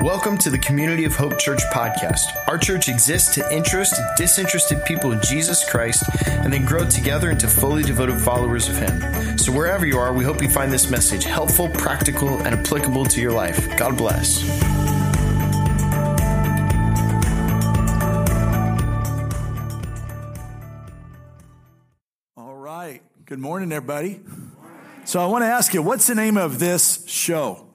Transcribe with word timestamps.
Welcome 0.00 0.38
to 0.38 0.50
the 0.50 0.58
Community 0.58 1.02
of 1.06 1.16
Hope 1.16 1.40
Church 1.40 1.58
podcast. 1.72 2.20
Our 2.46 2.56
church 2.56 2.88
exists 2.88 3.34
to 3.34 3.52
interest 3.52 4.00
disinterested 4.16 4.84
people 4.84 5.10
in 5.10 5.20
Jesus 5.22 5.68
Christ 5.68 6.04
and 6.28 6.52
then 6.52 6.64
grow 6.64 6.88
together 6.88 7.30
into 7.30 7.48
fully 7.48 7.82
devoted 7.82 8.20
followers 8.20 8.68
of 8.68 8.76
Him. 8.76 9.36
So, 9.36 9.50
wherever 9.50 9.84
you 9.84 9.98
are, 9.98 10.12
we 10.12 10.22
hope 10.22 10.40
you 10.40 10.48
find 10.48 10.70
this 10.70 10.88
message 10.88 11.24
helpful, 11.24 11.68
practical, 11.70 12.28
and 12.28 12.54
applicable 12.54 13.06
to 13.06 13.20
your 13.20 13.32
life. 13.32 13.76
God 13.76 13.98
bless. 13.98 14.40
All 22.36 22.54
right. 22.54 23.02
Good 23.24 23.40
morning, 23.40 23.72
everybody. 23.72 24.20
So, 25.04 25.18
I 25.18 25.26
want 25.26 25.42
to 25.42 25.48
ask 25.48 25.74
you, 25.74 25.82
what's 25.82 26.06
the 26.06 26.14
name 26.14 26.36
of 26.36 26.60
this 26.60 27.04
show? 27.08 27.67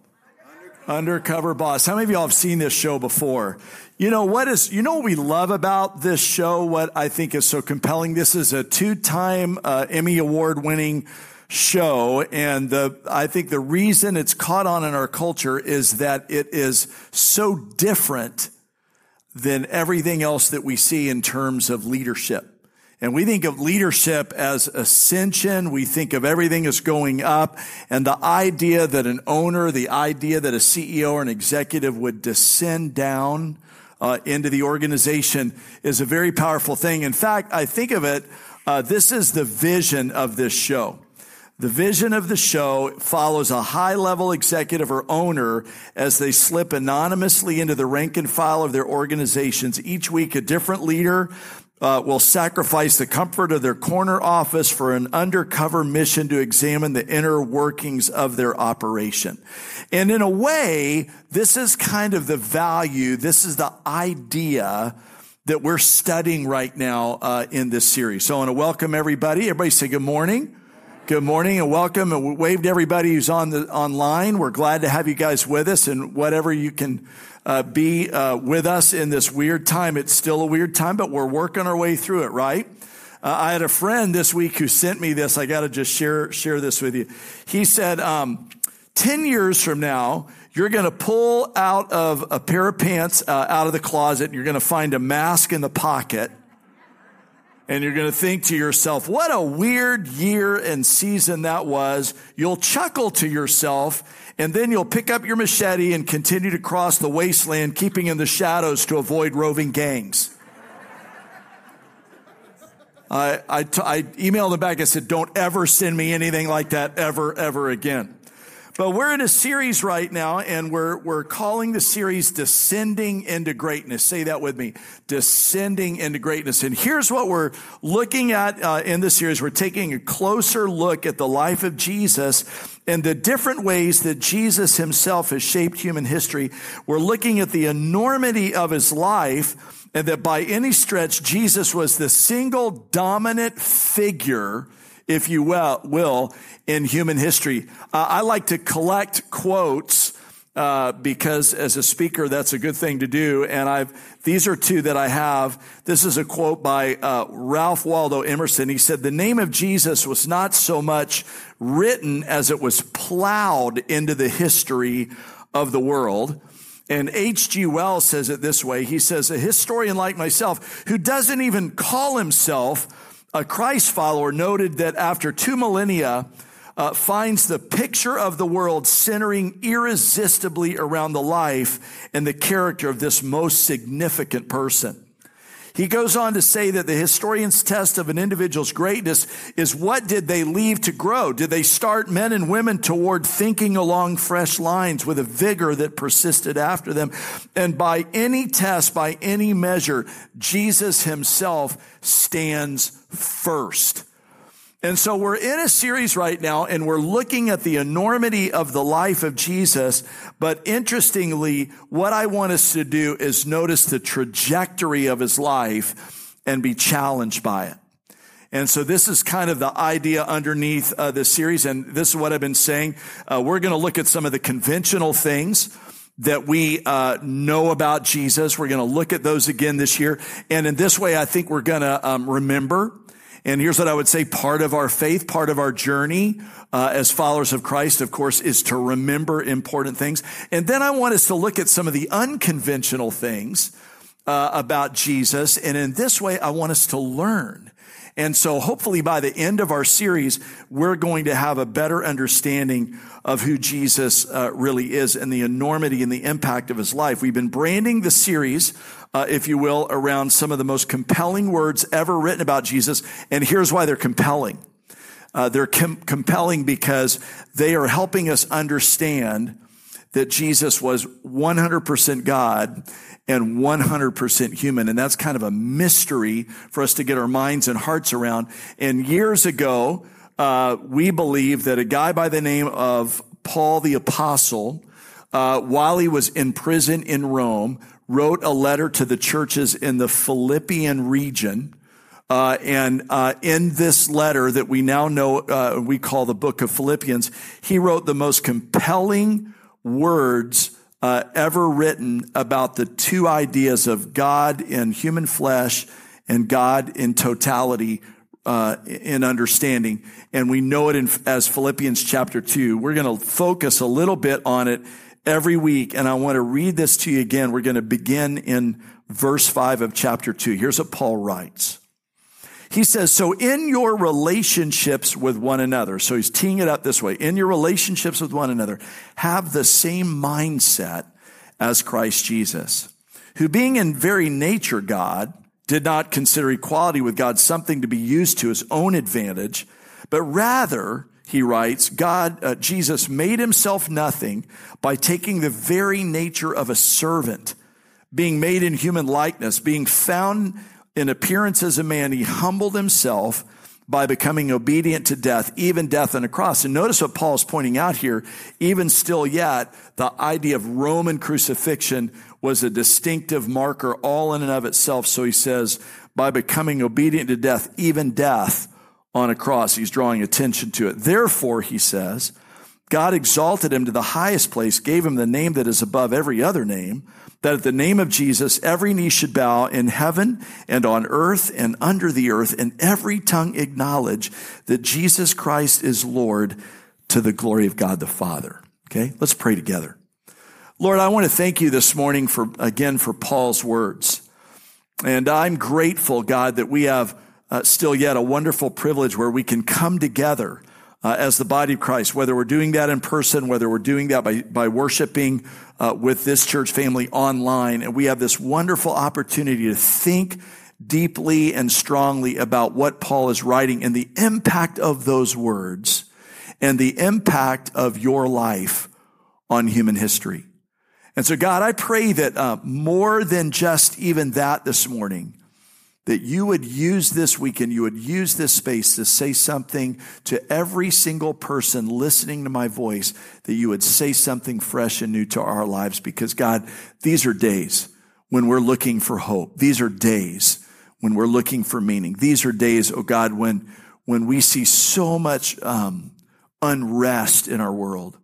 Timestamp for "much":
160.81-161.25, 445.17-445.61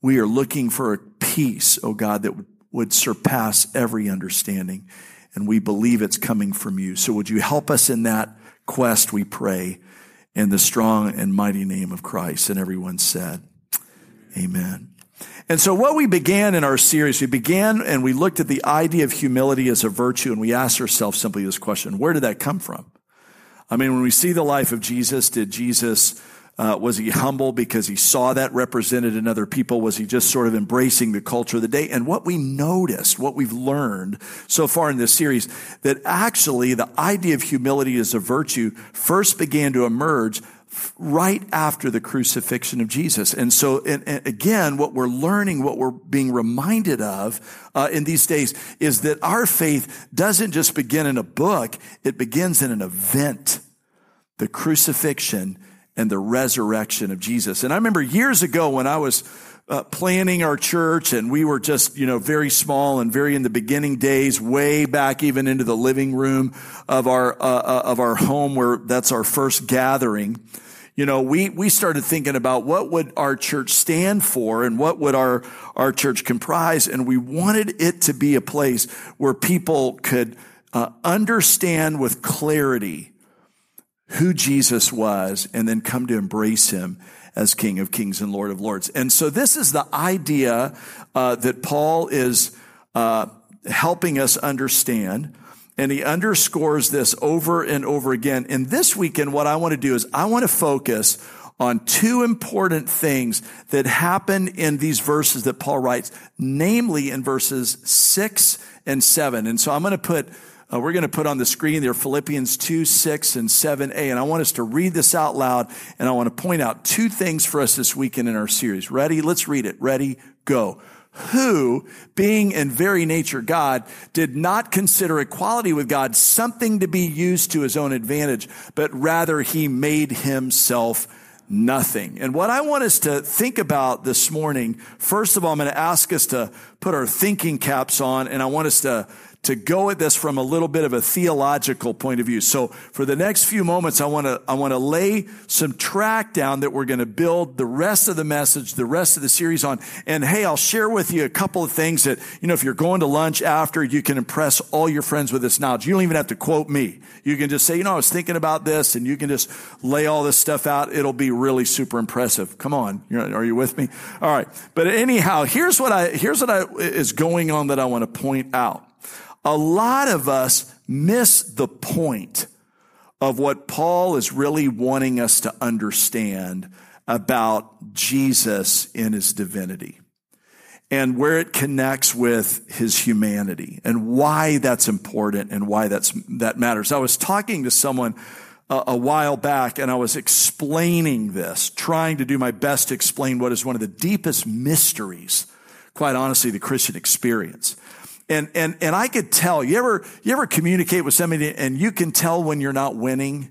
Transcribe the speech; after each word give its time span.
We 0.00 0.18
are 0.18 0.26
looking 0.26 0.70
for 0.70 0.94
a 0.94 0.98
peace, 0.98 1.78
oh 1.82 1.94
God, 1.94 2.22
that 2.22 2.32
would 2.72 2.92
surpass 2.92 3.68
every 3.74 4.08
understanding 4.08 4.88
and 5.34 5.48
we 5.48 5.58
believe 5.58 6.02
it's 6.02 6.18
coming 6.18 6.52
from 6.52 6.78
you. 6.78 6.96
So 6.96 7.12
would 7.12 7.30
you 7.30 7.40
help 7.40 7.70
us 7.70 7.88
in 7.88 8.02
that 8.04 8.36
quest, 8.66 9.12
we 9.12 9.24
pray, 9.24 9.80
in 10.34 10.50
the 10.50 10.58
strong 10.58 11.14
and 11.14 11.34
mighty 11.34 11.64
name 11.64 11.92
of 11.92 12.02
Christ? 12.02 12.50
And 12.50 12.58
everyone 12.58 12.98
said, 12.98 13.42
Amen. 14.36 14.92
And 15.48 15.60
so 15.60 15.74
what 15.74 15.94
we 15.94 16.06
began 16.06 16.54
in 16.54 16.64
our 16.64 16.78
series, 16.78 17.20
we 17.20 17.26
began 17.26 17.82
and 17.82 18.02
we 18.02 18.12
looked 18.12 18.40
at 18.40 18.48
the 18.48 18.64
idea 18.64 19.04
of 19.04 19.12
humility 19.12 19.68
as 19.68 19.84
a 19.84 19.88
virtue 19.88 20.32
and 20.32 20.40
we 20.40 20.54
asked 20.54 20.80
ourselves 20.80 21.18
simply 21.18 21.44
this 21.44 21.58
question, 21.58 21.98
where 21.98 22.12
did 22.12 22.22
that 22.22 22.38
come 22.38 22.58
from? 22.58 22.90
I 23.68 23.76
mean, 23.76 23.92
when 23.92 24.02
we 24.02 24.10
see 24.10 24.32
the 24.32 24.44
life 24.44 24.72
of 24.72 24.80
Jesus, 24.80 25.28
did 25.30 25.50
Jesus 25.50 26.20
uh, 26.58 26.76
was 26.78 26.98
he 26.98 27.10
humble 27.10 27.52
because 27.52 27.86
he 27.86 27.96
saw 27.96 28.34
that 28.34 28.52
represented 28.52 29.16
in 29.16 29.26
other 29.26 29.46
people? 29.46 29.80
Was 29.80 29.96
he 29.96 30.04
just 30.04 30.30
sort 30.30 30.46
of 30.46 30.54
embracing 30.54 31.12
the 31.12 31.20
culture 31.20 31.56
of 31.56 31.62
the 31.62 31.68
day? 31.68 31.88
And 31.88 32.06
what 32.06 32.26
we 32.26 32.36
noticed, 32.36 33.18
what 33.18 33.34
we've 33.34 33.52
learned 33.52 34.20
so 34.48 34.66
far 34.66 34.90
in 34.90 34.98
this 34.98 35.14
series, 35.14 35.48
that 35.80 35.98
actually 36.04 36.74
the 36.74 36.90
idea 36.98 37.34
of 37.34 37.42
humility 37.42 37.96
as 37.96 38.12
a 38.12 38.18
virtue 38.18 38.70
first 38.92 39.38
began 39.38 39.72
to 39.72 39.86
emerge 39.86 40.42
right 40.98 41.42
after 41.52 41.90
the 41.90 42.00
crucifixion 42.00 42.80
of 42.80 42.88
Jesus. 42.88 43.34
And 43.34 43.52
so, 43.52 43.84
and, 43.84 44.06
and 44.06 44.26
again, 44.26 44.76
what 44.76 44.94
we're 44.94 45.08
learning, 45.08 45.62
what 45.62 45.78
we're 45.78 45.90
being 45.90 46.32
reminded 46.32 47.00
of 47.00 47.70
uh, 47.74 47.88
in 47.92 48.04
these 48.04 48.26
days 48.26 48.54
is 48.78 49.02
that 49.02 49.18
our 49.22 49.46
faith 49.46 50.08
doesn't 50.14 50.52
just 50.52 50.74
begin 50.74 51.06
in 51.06 51.18
a 51.18 51.22
book, 51.22 51.76
it 52.04 52.18
begins 52.18 52.62
in 52.62 52.70
an 52.70 52.82
event. 52.82 53.60
The 54.38 54.48
crucifixion 54.48 55.58
and 55.96 56.10
the 56.10 56.18
resurrection 56.18 57.10
of 57.10 57.20
Jesus. 57.20 57.64
And 57.64 57.72
I 57.72 57.76
remember 57.76 58.00
years 58.00 58.42
ago 58.42 58.70
when 58.70 58.86
I 58.86 58.96
was 58.96 59.24
uh, 59.68 59.82
planning 59.84 60.42
our 60.42 60.56
church 60.56 61.12
and 61.12 61.30
we 61.30 61.44
were 61.44 61.60
just, 61.60 61.96
you 61.96 62.06
know, 62.06 62.18
very 62.18 62.50
small 62.50 63.00
and 63.00 63.12
very 63.12 63.34
in 63.34 63.42
the 63.42 63.50
beginning 63.50 63.96
days, 63.96 64.40
way 64.40 64.86
back 64.86 65.22
even 65.22 65.46
into 65.46 65.64
the 65.64 65.76
living 65.76 66.14
room 66.14 66.54
of 66.88 67.06
our, 67.06 67.34
uh, 67.40 67.46
uh, 67.46 67.82
of 67.84 68.00
our 68.00 68.14
home 68.14 68.54
where 68.54 68.78
that's 68.78 69.12
our 69.12 69.24
first 69.24 69.66
gathering. 69.66 70.36
You 70.94 71.06
know, 71.06 71.22
we, 71.22 71.48
we 71.48 71.68
started 71.68 72.04
thinking 72.04 72.36
about 72.36 72.64
what 72.64 72.90
would 72.90 73.12
our 73.16 73.34
church 73.34 73.70
stand 73.70 74.24
for 74.24 74.64
and 74.64 74.78
what 74.78 74.98
would 74.98 75.14
our, 75.14 75.42
our 75.74 75.92
church 75.92 76.24
comprise. 76.24 76.86
And 76.86 77.06
we 77.06 77.16
wanted 77.16 77.80
it 77.80 78.02
to 78.02 78.12
be 78.12 78.34
a 78.34 78.42
place 78.42 78.90
where 79.16 79.32
people 79.32 79.94
could 80.02 80.36
uh, 80.72 80.90
understand 81.02 81.98
with 82.00 82.20
clarity 82.20 83.11
who 84.12 84.34
Jesus 84.34 84.92
was 84.92 85.48
and 85.54 85.68
then 85.68 85.80
come 85.80 86.06
to 86.06 86.16
embrace 86.16 86.70
him 86.70 86.98
as 87.34 87.54
King 87.54 87.78
of 87.78 87.90
Kings 87.90 88.20
and 88.20 88.32
Lord 88.32 88.50
of 88.50 88.60
Lords. 88.60 88.88
And 88.90 89.10
so 89.10 89.30
this 89.30 89.56
is 89.56 89.72
the 89.72 89.86
idea 89.92 90.76
uh, 91.14 91.36
that 91.36 91.62
Paul 91.62 92.08
is 92.08 92.56
uh, 92.94 93.26
helping 93.66 94.18
us 94.18 94.36
understand. 94.36 95.34
And 95.78 95.90
he 95.90 96.04
underscores 96.04 96.90
this 96.90 97.14
over 97.22 97.62
and 97.62 97.86
over 97.86 98.12
again. 98.12 98.44
And 98.50 98.66
this 98.66 98.94
weekend, 98.94 99.32
what 99.32 99.46
I 99.46 99.56
want 99.56 99.72
to 99.72 99.78
do 99.78 99.94
is 99.94 100.06
I 100.12 100.26
want 100.26 100.42
to 100.42 100.48
focus 100.48 101.16
on 101.58 101.80
two 101.86 102.22
important 102.24 102.90
things 102.90 103.40
that 103.70 103.86
happen 103.86 104.48
in 104.48 104.76
these 104.78 105.00
verses 105.00 105.44
that 105.44 105.54
Paul 105.54 105.78
writes, 105.78 106.12
namely 106.38 107.10
in 107.10 107.22
verses 107.22 107.78
six 107.84 108.58
and 108.84 109.02
seven. 109.02 109.46
And 109.46 109.58
so 109.58 109.72
I'm 109.72 109.80
going 109.80 109.92
to 109.92 109.98
put 109.98 110.28
uh, 110.72 110.80
we're 110.80 110.92
going 110.92 111.02
to 111.02 111.08
put 111.08 111.26
on 111.26 111.38
the 111.38 111.44
screen 111.44 111.82
there 111.82 111.92
Philippians 111.92 112.56
2, 112.56 112.84
6, 112.84 113.36
and 113.36 113.48
7a. 113.48 113.94
And 113.94 114.18
I 114.18 114.22
want 114.22 114.40
us 114.40 114.52
to 114.52 114.62
read 114.62 114.94
this 114.94 115.14
out 115.14 115.36
loud. 115.36 115.70
And 115.98 116.08
I 116.08 116.12
want 116.12 116.34
to 116.34 116.42
point 116.42 116.62
out 116.62 116.84
two 116.84 117.08
things 117.08 117.44
for 117.44 117.60
us 117.60 117.76
this 117.76 117.94
weekend 117.94 118.28
in 118.28 118.36
our 118.36 118.48
series. 118.48 118.90
Ready? 118.90 119.20
Let's 119.20 119.48
read 119.48 119.66
it. 119.66 119.76
Ready? 119.80 120.18
Go. 120.44 120.80
who, 121.30 121.86
being 122.14 122.52
in 122.52 122.70
very 122.70 123.04
nature 123.04 123.42
God, 123.42 123.84
did 124.14 124.34
not 124.34 124.72
consider 124.72 125.20
equality 125.20 125.74
with 125.74 125.86
God 125.86 126.16
something 126.16 126.80
to 126.80 126.88
be 126.88 127.06
used 127.06 127.52
to 127.52 127.60
his 127.60 127.76
own 127.76 127.92
advantage, 127.92 128.48
but 128.74 128.90
rather 128.94 129.42
he 129.42 129.68
made 129.68 130.10
himself 130.10 131.06
nothing. 131.50 132.18
And 132.18 132.34
what 132.34 132.48
I 132.48 132.62
want 132.62 132.82
us 132.82 132.98
to 133.00 133.20
think 133.20 133.58
about 133.58 134.04
this 134.04 134.30
morning, 134.30 134.74
first 134.96 135.36
of 135.36 135.44
all, 135.44 135.52
I'm 135.52 135.58
going 135.58 135.70
to 135.70 135.78
ask 135.78 136.12
us 136.14 136.26
to 136.28 136.50
put 136.80 136.94
our 136.94 137.06
thinking 137.06 137.58
caps 137.58 138.00
on, 138.00 138.26
and 138.26 138.42
I 138.42 138.46
want 138.46 138.66
us 138.66 138.80
to 138.80 139.06
to 139.42 139.56
go 139.56 139.90
at 139.90 139.98
this 139.98 140.14
from 140.14 140.38
a 140.38 140.42
little 140.42 140.68
bit 140.68 140.84
of 140.84 140.92
a 140.92 141.02
theological 141.02 141.92
point 141.92 142.20
of 142.20 142.26
view. 142.26 142.40
So 142.40 142.68
for 142.68 143.04
the 143.04 143.16
next 143.16 143.44
few 143.44 143.64
moments, 143.64 144.00
I 144.00 144.06
want 144.06 144.28
to, 144.28 144.40
I 144.46 144.54
want 144.54 144.70
to 144.70 144.78
lay 144.78 145.26
some 145.48 145.72
track 145.72 146.32
down 146.32 146.60
that 146.60 146.72
we're 146.72 146.84
going 146.84 147.00
to 147.00 147.06
build 147.06 147.56
the 147.56 147.66
rest 147.66 148.06
of 148.06 148.14
the 148.14 148.22
message, 148.22 148.74
the 148.74 148.86
rest 148.86 149.16
of 149.16 149.22
the 149.22 149.28
series 149.28 149.64
on. 149.64 149.80
And 150.06 150.24
hey, 150.24 150.44
I'll 150.44 150.56
share 150.56 150.88
with 150.88 151.10
you 151.10 151.24
a 151.24 151.28
couple 151.28 151.64
of 151.64 151.72
things 151.72 152.04
that, 152.04 152.20
you 152.40 152.46
know, 152.46 152.54
if 152.54 152.62
you're 152.62 152.72
going 152.72 153.00
to 153.00 153.06
lunch 153.06 153.42
after, 153.42 153.82
you 153.82 154.00
can 154.00 154.16
impress 154.16 154.60
all 154.70 154.88
your 154.88 155.02
friends 155.02 155.32
with 155.32 155.42
this 155.42 155.58
knowledge. 155.58 155.88
You 155.88 155.94
don't 155.94 156.02
even 156.02 156.16
have 156.16 156.28
to 156.28 156.36
quote 156.36 156.68
me. 156.68 157.00
You 157.24 157.36
can 157.36 157.50
just 157.50 157.66
say, 157.66 157.76
you 157.76 157.82
know, 157.82 157.94
I 157.94 157.96
was 157.96 158.10
thinking 158.10 158.36
about 158.36 158.64
this 158.64 158.94
and 158.94 159.08
you 159.08 159.16
can 159.16 159.28
just 159.28 159.50
lay 159.82 160.06
all 160.06 160.22
this 160.22 160.38
stuff 160.38 160.68
out. 160.68 160.92
It'll 160.92 161.12
be 161.12 161.32
really 161.32 161.64
super 161.64 161.98
impressive. 161.98 162.58
Come 162.58 162.72
on. 162.72 163.02
Are 163.12 163.44
you 163.44 163.56
with 163.56 163.76
me? 163.76 163.88
All 164.20 164.30
right. 164.30 164.46
But 164.76 164.86
anyhow, 164.86 165.42
here's 165.42 165.80
what 165.80 165.90
I, 165.90 166.10
here's 166.10 166.40
what 166.40 166.50
I, 166.50 166.62
is 166.78 167.10
going 167.10 167.50
on 167.50 167.66
that 167.68 167.80
I 167.80 167.86
want 167.86 168.02
to 168.02 168.20
point 168.20 168.54
out 168.54 168.86
a 169.44 169.56
lot 169.56 170.08
of 170.08 170.28
us 170.28 170.72
miss 170.86 171.42
the 171.42 171.68
point 171.68 172.46
of 173.20 173.38
what 173.38 173.68
Paul 173.68 174.16
is 174.16 174.32
really 174.32 174.68
wanting 174.68 175.20
us 175.20 175.40
to 175.40 175.54
understand 175.60 176.70
about 177.06 177.92
Jesus 177.92 178.86
in 178.92 179.12
his 179.12 179.32
divinity 179.32 180.00
and 180.90 181.16
where 181.16 181.38
it 181.38 181.52
connects 181.52 182.14
with 182.14 182.70
his 182.70 182.98
humanity 182.98 183.80
and 183.84 184.08
why 184.08 184.58
that's 184.58 184.88
important 184.88 185.50
and 185.50 185.66
why 185.66 185.88
that's, 185.88 186.12
that 186.28 186.58
matters. 186.58 186.92
I 186.92 186.98
was 186.98 187.16
talking 187.16 187.64
to 187.64 187.70
someone 187.70 188.14
a, 188.68 188.84
a 188.88 188.96
while 188.96 189.36
back 189.36 189.78
and 189.78 189.90
I 189.90 189.94
was 189.94 190.16
explaining 190.16 191.32
this, 191.32 191.70
trying 191.70 192.18
to 192.18 192.24
do 192.24 192.38
my 192.38 192.50
best 192.50 192.88
to 192.88 192.94
explain 192.94 193.38
what 193.38 193.52
is 193.52 193.64
one 193.64 193.74
of 193.74 193.80
the 193.80 193.88
deepest 193.88 194.46
mysteries, 194.46 195.46
quite 195.94 196.14
honestly, 196.16 196.50
the 196.50 196.58
Christian 196.58 196.96
experience. 196.96 197.76
And, 198.32 198.48
and, 198.54 198.78
and 198.80 198.96
I 198.96 199.08
could 199.08 199.30
tell, 199.30 199.62
you 199.62 199.76
ever, 199.76 200.06
you 200.22 200.32
ever 200.32 200.46
communicate 200.46 201.04
with 201.04 201.12
somebody 201.12 201.54
and 201.54 201.76
you 201.78 201.92
can 201.92 202.12
tell 202.12 202.42
when 202.42 202.62
you're 202.62 202.72
not 202.72 202.96
winning? 202.96 203.50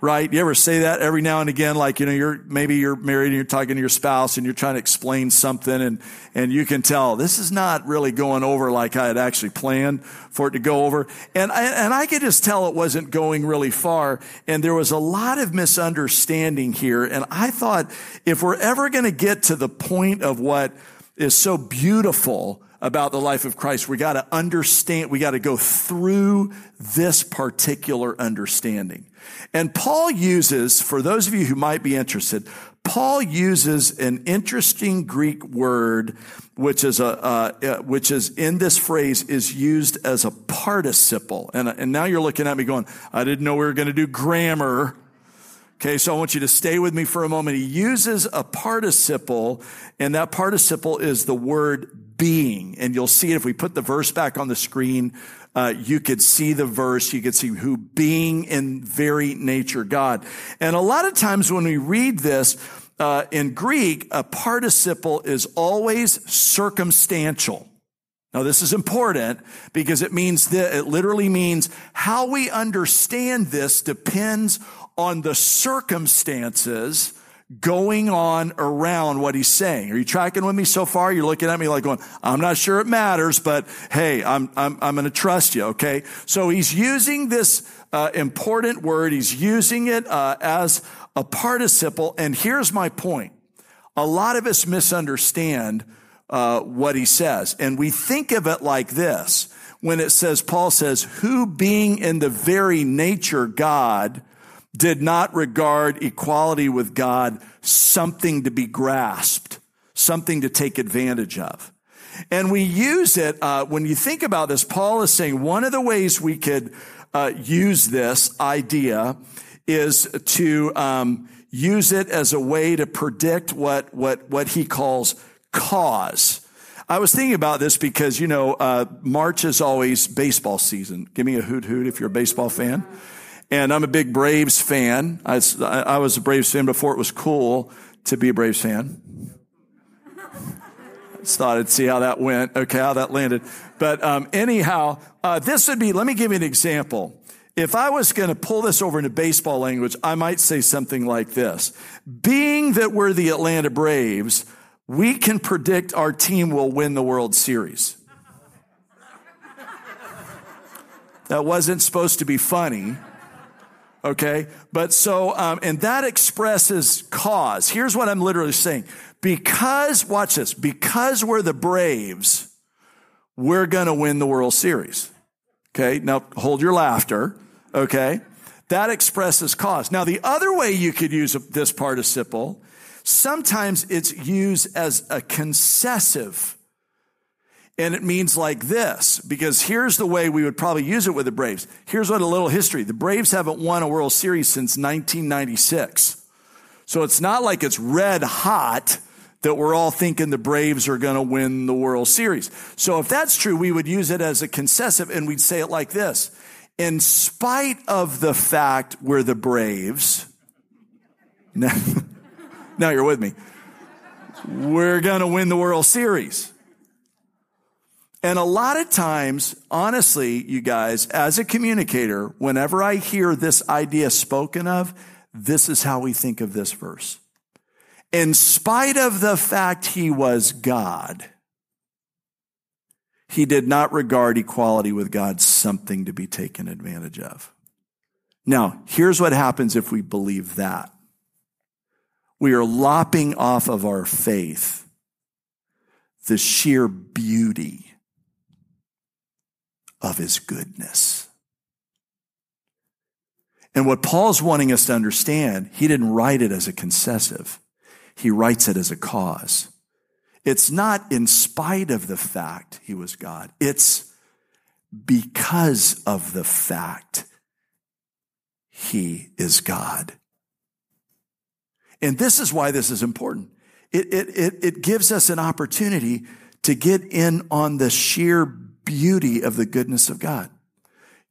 Right? 0.00 0.30
You 0.30 0.40
ever 0.40 0.56
say 0.56 0.80
that 0.80 1.00
every 1.00 1.22
now 1.22 1.40
and 1.40 1.48
again? 1.48 1.76
Like, 1.76 2.00
you 2.00 2.06
know, 2.06 2.12
you're, 2.12 2.42
maybe 2.46 2.76
you're 2.76 2.96
married 2.96 3.28
and 3.28 3.36
you're 3.36 3.44
talking 3.44 3.76
to 3.76 3.80
your 3.80 3.88
spouse 3.88 4.36
and 4.36 4.44
you're 4.44 4.56
trying 4.56 4.74
to 4.74 4.80
explain 4.80 5.30
something 5.30 5.80
and, 5.80 6.00
and 6.34 6.52
you 6.52 6.66
can 6.66 6.82
tell 6.82 7.14
this 7.14 7.38
is 7.38 7.52
not 7.52 7.86
really 7.86 8.10
going 8.10 8.42
over 8.42 8.72
like 8.72 8.96
I 8.96 9.06
had 9.06 9.16
actually 9.16 9.50
planned 9.50 10.04
for 10.04 10.48
it 10.48 10.50
to 10.50 10.58
go 10.58 10.84
over. 10.84 11.06
And 11.36 11.52
I, 11.52 11.62
and 11.84 11.94
I 11.94 12.06
could 12.06 12.22
just 12.22 12.42
tell 12.42 12.66
it 12.66 12.74
wasn't 12.74 13.12
going 13.12 13.46
really 13.46 13.70
far. 13.70 14.18
And 14.48 14.64
there 14.64 14.74
was 14.74 14.90
a 14.90 14.98
lot 14.98 15.38
of 15.38 15.54
misunderstanding 15.54 16.72
here. 16.72 17.04
And 17.04 17.24
I 17.30 17.52
thought 17.52 17.88
if 18.26 18.42
we're 18.42 18.58
ever 18.58 18.90
going 18.90 19.04
to 19.04 19.12
get 19.12 19.44
to 19.44 19.54
the 19.54 19.68
point 19.68 20.22
of 20.22 20.40
what 20.40 20.72
is 21.16 21.38
so 21.38 21.56
beautiful 21.56 22.63
about 22.84 23.12
the 23.12 23.20
life 23.20 23.46
of 23.46 23.56
Christ, 23.56 23.88
we 23.88 23.96
got 23.96 24.12
to 24.12 24.26
understand, 24.30 25.10
we 25.10 25.18
got 25.18 25.30
to 25.30 25.38
go 25.38 25.56
through 25.56 26.52
this 26.78 27.22
particular 27.22 28.14
understanding. 28.20 29.06
And 29.54 29.74
Paul 29.74 30.10
uses, 30.10 30.82
for 30.82 31.00
those 31.00 31.26
of 31.26 31.32
you 31.32 31.46
who 31.46 31.54
might 31.54 31.82
be 31.82 31.96
interested, 31.96 32.46
Paul 32.82 33.22
uses 33.22 33.98
an 33.98 34.24
interesting 34.26 35.06
Greek 35.06 35.42
word, 35.44 36.18
which 36.56 36.84
is 36.84 37.00
a, 37.00 37.24
uh, 37.24 37.78
which 37.78 38.10
is 38.10 38.28
in 38.36 38.58
this 38.58 38.76
phrase 38.76 39.22
is 39.22 39.54
used 39.54 39.96
as 40.04 40.26
a 40.26 40.30
participle. 40.30 41.50
And, 41.54 41.68
and 41.70 41.90
now 41.90 42.04
you're 42.04 42.20
looking 42.20 42.46
at 42.46 42.54
me 42.54 42.64
going, 42.64 42.86
I 43.14 43.24
didn't 43.24 43.44
know 43.46 43.54
we 43.54 43.64
were 43.64 43.72
going 43.72 43.88
to 43.88 43.94
do 43.94 44.06
grammar. 44.06 44.94
Okay, 45.76 45.96
so 45.96 46.14
I 46.14 46.18
want 46.18 46.34
you 46.34 46.40
to 46.40 46.48
stay 46.48 46.78
with 46.78 46.92
me 46.92 47.04
for 47.04 47.24
a 47.24 47.30
moment. 47.30 47.56
He 47.56 47.64
uses 47.64 48.28
a 48.30 48.44
participle, 48.44 49.62
and 49.98 50.14
that 50.14 50.30
participle 50.30 50.98
is 50.98 51.24
the 51.24 51.34
word 51.34 52.03
being. 52.16 52.76
And 52.78 52.94
you'll 52.94 53.06
see 53.06 53.32
it 53.32 53.36
if 53.36 53.44
we 53.44 53.52
put 53.52 53.74
the 53.74 53.82
verse 53.82 54.10
back 54.10 54.38
on 54.38 54.48
the 54.48 54.56
screen. 54.56 55.12
Uh, 55.54 55.74
you 55.76 56.00
could 56.00 56.20
see 56.20 56.52
the 56.52 56.66
verse. 56.66 57.12
You 57.12 57.22
could 57.22 57.34
see 57.34 57.48
who 57.48 57.76
being 57.76 58.44
in 58.44 58.82
very 58.82 59.34
nature 59.34 59.84
God. 59.84 60.24
And 60.60 60.74
a 60.74 60.80
lot 60.80 61.04
of 61.04 61.14
times 61.14 61.52
when 61.52 61.64
we 61.64 61.76
read 61.76 62.20
this, 62.20 62.56
uh, 62.98 63.24
in 63.30 63.54
Greek, 63.54 64.08
a 64.10 64.22
participle 64.22 65.20
is 65.22 65.46
always 65.56 66.24
circumstantial. 66.30 67.68
Now, 68.32 68.42
this 68.42 68.62
is 68.62 68.72
important 68.72 69.40
because 69.72 70.02
it 70.02 70.12
means 70.12 70.48
that 70.48 70.74
it 70.74 70.86
literally 70.86 71.28
means 71.28 71.70
how 71.92 72.26
we 72.26 72.50
understand 72.50 73.48
this 73.48 73.80
depends 73.80 74.58
on 74.96 75.22
the 75.22 75.34
circumstances 75.34 77.12
going 77.60 78.08
on 78.08 78.52
around 78.58 79.20
what 79.20 79.34
he's 79.34 79.48
saying. 79.48 79.90
Are 79.90 79.96
you 79.96 80.04
tracking 80.04 80.44
with 80.44 80.56
me 80.56 80.64
so 80.64 80.86
far? 80.86 81.12
You're 81.12 81.26
looking 81.26 81.48
at 81.48 81.60
me 81.60 81.68
like 81.68 81.84
going, 81.84 81.98
I'm 82.22 82.40
not 82.40 82.56
sure 82.56 82.80
it 82.80 82.86
matters, 82.86 83.38
but 83.38 83.66
hey, 83.90 84.24
I'm, 84.24 84.50
I'm, 84.56 84.78
I'm 84.80 84.94
going 84.94 85.04
to 85.04 85.10
trust 85.10 85.54
you. 85.54 85.64
Okay. 85.64 86.04
So 86.26 86.48
he's 86.48 86.74
using 86.74 87.28
this 87.28 87.70
uh, 87.92 88.10
important 88.14 88.82
word. 88.82 89.12
He's 89.12 89.34
using 89.34 89.88
it 89.88 90.06
uh, 90.06 90.36
as 90.40 90.82
a 91.14 91.22
participle. 91.22 92.14
And 92.18 92.34
here's 92.34 92.72
my 92.72 92.88
point. 92.88 93.32
A 93.96 94.06
lot 94.06 94.36
of 94.36 94.46
us 94.46 94.66
misunderstand 94.66 95.84
uh, 96.30 96.60
what 96.60 96.96
he 96.96 97.04
says. 97.04 97.54
And 97.58 97.78
we 97.78 97.90
think 97.90 98.32
of 98.32 98.46
it 98.46 98.62
like 98.62 98.88
this. 98.90 99.48
When 99.80 100.00
it 100.00 100.10
says, 100.10 100.40
Paul 100.40 100.70
says, 100.70 101.02
who 101.02 101.46
being 101.46 101.98
in 101.98 102.18
the 102.18 102.30
very 102.30 102.84
nature 102.84 103.46
God, 103.46 104.22
did 104.76 105.00
not 105.00 105.34
regard 105.34 106.02
equality 106.02 106.68
with 106.68 106.94
God 106.94 107.40
something 107.60 108.42
to 108.44 108.50
be 108.50 108.66
grasped, 108.66 109.60
something 109.94 110.40
to 110.40 110.48
take 110.48 110.78
advantage 110.78 111.38
of. 111.38 111.72
And 112.30 112.50
we 112.50 112.62
use 112.62 113.16
it, 113.16 113.36
uh, 113.42 113.64
when 113.64 113.86
you 113.86 113.94
think 113.94 114.22
about 114.22 114.48
this, 114.48 114.64
Paul 114.64 115.02
is 115.02 115.12
saying 115.12 115.40
one 115.40 115.64
of 115.64 115.72
the 115.72 115.80
ways 115.80 116.20
we 116.20 116.36
could 116.36 116.72
uh, 117.12 117.32
use 117.36 117.86
this 117.86 118.38
idea 118.40 119.16
is 119.66 120.08
to 120.24 120.72
um, 120.76 121.28
use 121.50 121.92
it 121.92 122.08
as 122.08 122.32
a 122.32 122.40
way 122.40 122.76
to 122.76 122.86
predict 122.86 123.52
what, 123.52 123.94
what, 123.94 124.28
what 124.28 124.48
he 124.48 124.64
calls 124.64 125.14
cause. 125.52 126.40
I 126.88 126.98
was 126.98 127.14
thinking 127.14 127.34
about 127.34 127.60
this 127.60 127.78
because, 127.78 128.20
you 128.20 128.26
know, 128.26 128.54
uh, 128.54 128.84
March 129.00 129.44
is 129.44 129.60
always 129.60 130.06
baseball 130.06 130.58
season. 130.58 131.08
Give 131.14 131.24
me 131.24 131.36
a 131.36 131.42
hoot 131.42 131.64
hoot 131.64 131.86
if 131.86 131.98
you're 131.98 132.08
a 132.08 132.12
baseball 132.12 132.50
fan. 132.50 132.84
And 133.54 133.72
I'm 133.72 133.84
a 133.84 133.86
big 133.86 134.12
Braves 134.12 134.60
fan. 134.60 135.20
I, 135.24 135.40
I 135.60 135.98
was 135.98 136.16
a 136.16 136.20
Braves 136.20 136.50
fan 136.50 136.66
before 136.66 136.92
it 136.92 136.98
was 136.98 137.12
cool 137.12 137.70
to 138.06 138.16
be 138.16 138.30
a 138.30 138.34
Braves 138.34 138.60
fan. 138.60 139.00
Just 141.20 141.38
thought 141.38 141.58
I'd 141.58 141.68
see 141.68 141.86
how 141.86 142.00
that 142.00 142.18
went. 142.18 142.56
Okay, 142.56 142.78
how 142.78 142.94
that 142.94 143.12
landed. 143.12 143.42
But 143.78 144.02
um, 144.02 144.28
anyhow, 144.32 144.98
uh, 145.22 145.38
this 145.38 145.68
would 145.68 145.78
be. 145.78 145.92
Let 145.92 146.04
me 146.04 146.14
give 146.14 146.32
you 146.32 146.36
an 146.36 146.42
example. 146.42 147.16
If 147.54 147.76
I 147.76 147.90
was 147.90 148.12
going 148.12 148.28
to 148.28 148.34
pull 148.34 148.60
this 148.60 148.82
over 148.82 148.98
into 148.98 149.10
baseball 149.10 149.60
language, 149.60 149.94
I 150.02 150.16
might 150.16 150.40
say 150.40 150.60
something 150.60 151.06
like 151.06 151.30
this: 151.30 151.72
Being 152.22 152.72
that 152.72 152.90
we're 152.90 153.12
the 153.12 153.28
Atlanta 153.28 153.70
Braves, 153.70 154.46
we 154.88 155.14
can 155.14 155.38
predict 155.38 155.94
our 155.94 156.12
team 156.12 156.50
will 156.50 156.72
win 156.72 156.94
the 156.94 157.04
World 157.04 157.36
Series. 157.36 157.98
That 161.28 161.44
wasn't 161.44 161.82
supposed 161.82 162.18
to 162.18 162.24
be 162.24 162.36
funny. 162.36 162.96
Okay. 164.04 164.46
But 164.72 164.92
so, 164.92 165.34
um, 165.36 165.58
and 165.62 165.80
that 165.80 166.04
expresses 166.04 167.02
cause. 167.10 167.70
Here's 167.70 167.96
what 167.96 168.08
I'm 168.08 168.20
literally 168.20 168.52
saying. 168.52 168.84
Because, 169.20 170.04
watch 170.04 170.34
this, 170.34 170.52
because 170.52 171.24
we're 171.24 171.40
the 171.40 171.54
Braves, 171.54 172.50
we're 173.36 173.66
going 173.66 173.86
to 173.86 173.94
win 173.94 174.18
the 174.18 174.26
World 174.26 174.52
Series. 174.52 175.10
Okay. 175.74 175.98
Now 175.98 176.24
hold 176.36 176.60
your 176.60 176.74
laughter. 176.74 177.34
Okay. 177.74 178.20
That 178.68 178.90
expresses 178.90 179.54
cause. 179.54 179.90
Now, 179.90 180.04
the 180.04 180.20
other 180.22 180.56
way 180.56 180.72
you 180.72 180.92
could 180.92 181.12
use 181.12 181.32
this 181.32 181.72
participle, 181.72 182.62
sometimes 183.02 183.84
it's 183.90 184.14
used 184.26 184.74
as 184.76 185.06
a 185.10 185.20
concessive 185.20 186.53
and 187.76 187.94
it 187.94 188.04
means 188.04 188.36
like 188.36 188.64
this, 188.66 189.20
because 189.20 189.62
here's 189.62 189.96
the 189.96 190.06
way 190.06 190.28
we 190.28 190.44
would 190.44 190.56
probably 190.56 190.84
use 190.84 191.08
it 191.08 191.14
with 191.14 191.26
the 191.26 191.32
Braves. 191.32 191.66
Here's 191.86 192.08
what 192.08 192.20
a 192.20 192.26
little 192.26 192.48
history. 192.48 192.84
The 192.84 192.94
Braves 192.94 193.32
haven't 193.32 193.58
won 193.58 193.82
a 193.82 193.88
World 193.88 194.12
Series 194.12 194.46
since 194.46 194.76
1996. 194.76 196.24
So 196.86 197.02
it's 197.02 197.20
not 197.20 197.42
like 197.42 197.64
it's 197.64 197.80
red 197.80 198.22
hot 198.22 198.98
that 199.42 199.56
we're 199.56 199.74
all 199.74 199.90
thinking 199.90 200.30
the 200.30 200.38
Braves 200.38 200.88
are 200.88 200.98
going 200.98 201.16
to 201.16 201.22
win 201.22 201.66
the 201.66 201.74
World 201.74 202.06
Series. 202.06 202.50
So 202.76 203.00
if 203.00 203.08
that's 203.08 203.36
true, 203.36 203.56
we 203.56 203.72
would 203.72 203.88
use 203.88 204.10
it 204.10 204.20
as 204.20 204.40
a 204.40 204.48
concessive 204.48 205.10
and 205.10 205.26
we'd 205.26 205.40
say 205.40 205.60
it 205.60 205.68
like 205.68 205.90
this. 205.90 206.30
In 206.78 207.00
spite 207.00 207.78
of 207.88 208.20
the 208.20 208.34
fact 208.34 208.96
we're 209.02 209.22
the 209.22 209.34
Braves, 209.34 210.26
now, 211.54 211.74
now 212.78 212.90
you're 212.90 213.04
with 213.04 213.20
me. 213.20 213.32
we're 214.48 215.00
going 215.00 215.20
to 215.20 215.26
win 215.26 215.48
the 215.48 215.56
World 215.56 215.86
Series. 215.86 216.53
And 218.24 218.38
a 218.38 218.44
lot 218.44 218.80
of 218.80 218.88
times, 218.88 219.54
honestly, 219.70 220.42
you 220.50 220.62
guys, 220.62 221.06
as 221.08 221.38
a 221.38 221.44
communicator, 221.44 222.28
whenever 222.38 222.82
I 222.82 222.96
hear 222.96 223.36
this 223.36 223.62
idea 223.68 224.08
spoken 224.08 224.66
of, 224.66 224.94
this 225.34 225.68
is 225.68 225.82
how 225.82 226.00
we 226.00 226.14
think 226.14 226.40
of 226.40 226.54
this 226.54 226.72
verse. 226.72 227.18
In 228.12 228.32
spite 228.32 228.96
of 228.96 229.20
the 229.20 229.36
fact 229.36 229.84
he 229.88 230.10
was 230.10 230.52
God, 230.52 231.26
he 233.28 233.44
did 233.44 233.68
not 233.68 233.92
regard 233.92 234.38
equality 234.38 234.90
with 234.90 235.10
God 235.10 235.38
something 235.42 236.06
to 236.06 236.14
be 236.14 236.26
taken 236.26 236.66
advantage 236.66 237.18
of. 237.18 237.52
Now, 238.46 238.80
here's 238.86 239.20
what 239.20 239.34
happens 239.34 239.76
if 239.76 239.92
we 239.92 240.00
believe 240.00 240.54
that. 240.54 240.90
We 242.40 242.54
are 242.54 242.64
lopping 242.64 243.34
off 243.34 243.68
of 243.68 243.84
our 243.84 244.06
faith 244.06 244.88
the 246.24 246.38
sheer 246.38 246.88
beauty 246.88 247.83
of 250.04 250.18
his 250.18 250.38
goodness. 250.38 251.28
And 253.74 253.86
what 253.86 254.02
Paul's 254.02 254.42
wanting 254.42 254.70
us 254.70 254.86
to 254.86 254.92
understand, 254.92 255.70
he 255.72 255.88
didn't 255.88 256.10
write 256.10 256.42
it 256.42 256.52
as 256.52 256.68
a 256.68 256.72
concessive. 256.72 257.58
He 258.14 258.30
writes 258.30 258.68
it 258.68 258.76
as 258.76 258.90
a 258.90 258.96
cause. 258.96 259.68
It's 260.44 260.70
not 260.70 261.10
in 261.10 261.26
spite 261.26 261.90
of 261.90 262.06
the 262.06 262.18
fact 262.18 262.80
he 262.84 262.94
was 262.94 263.16
God. 263.16 263.50
It's 263.58 264.12
because 265.04 266.02
of 266.06 266.34
the 266.34 266.44
fact 266.44 267.24
he 268.70 269.30
is 269.38 269.60
God. 269.60 270.12
And 272.02 272.18
this 272.18 272.38
is 272.38 272.52
why 272.52 272.70
this 272.70 272.90
is 272.90 273.02
important. 273.02 273.50
It, 273.90 274.12
it, 274.12 274.28
it, 274.28 274.54
it 274.62 274.82
gives 274.82 275.10
us 275.10 275.30
an 275.30 275.38
opportunity 275.38 276.24
to 276.62 276.74
get 276.74 277.02
in 277.10 277.46
on 277.50 277.78
the 277.78 277.90
sheer 277.90 278.44
beauty 278.84 279.42
of 279.42 279.56
the 279.56 279.66
goodness 279.66 280.08
of 280.08 280.18
God. 280.18 280.50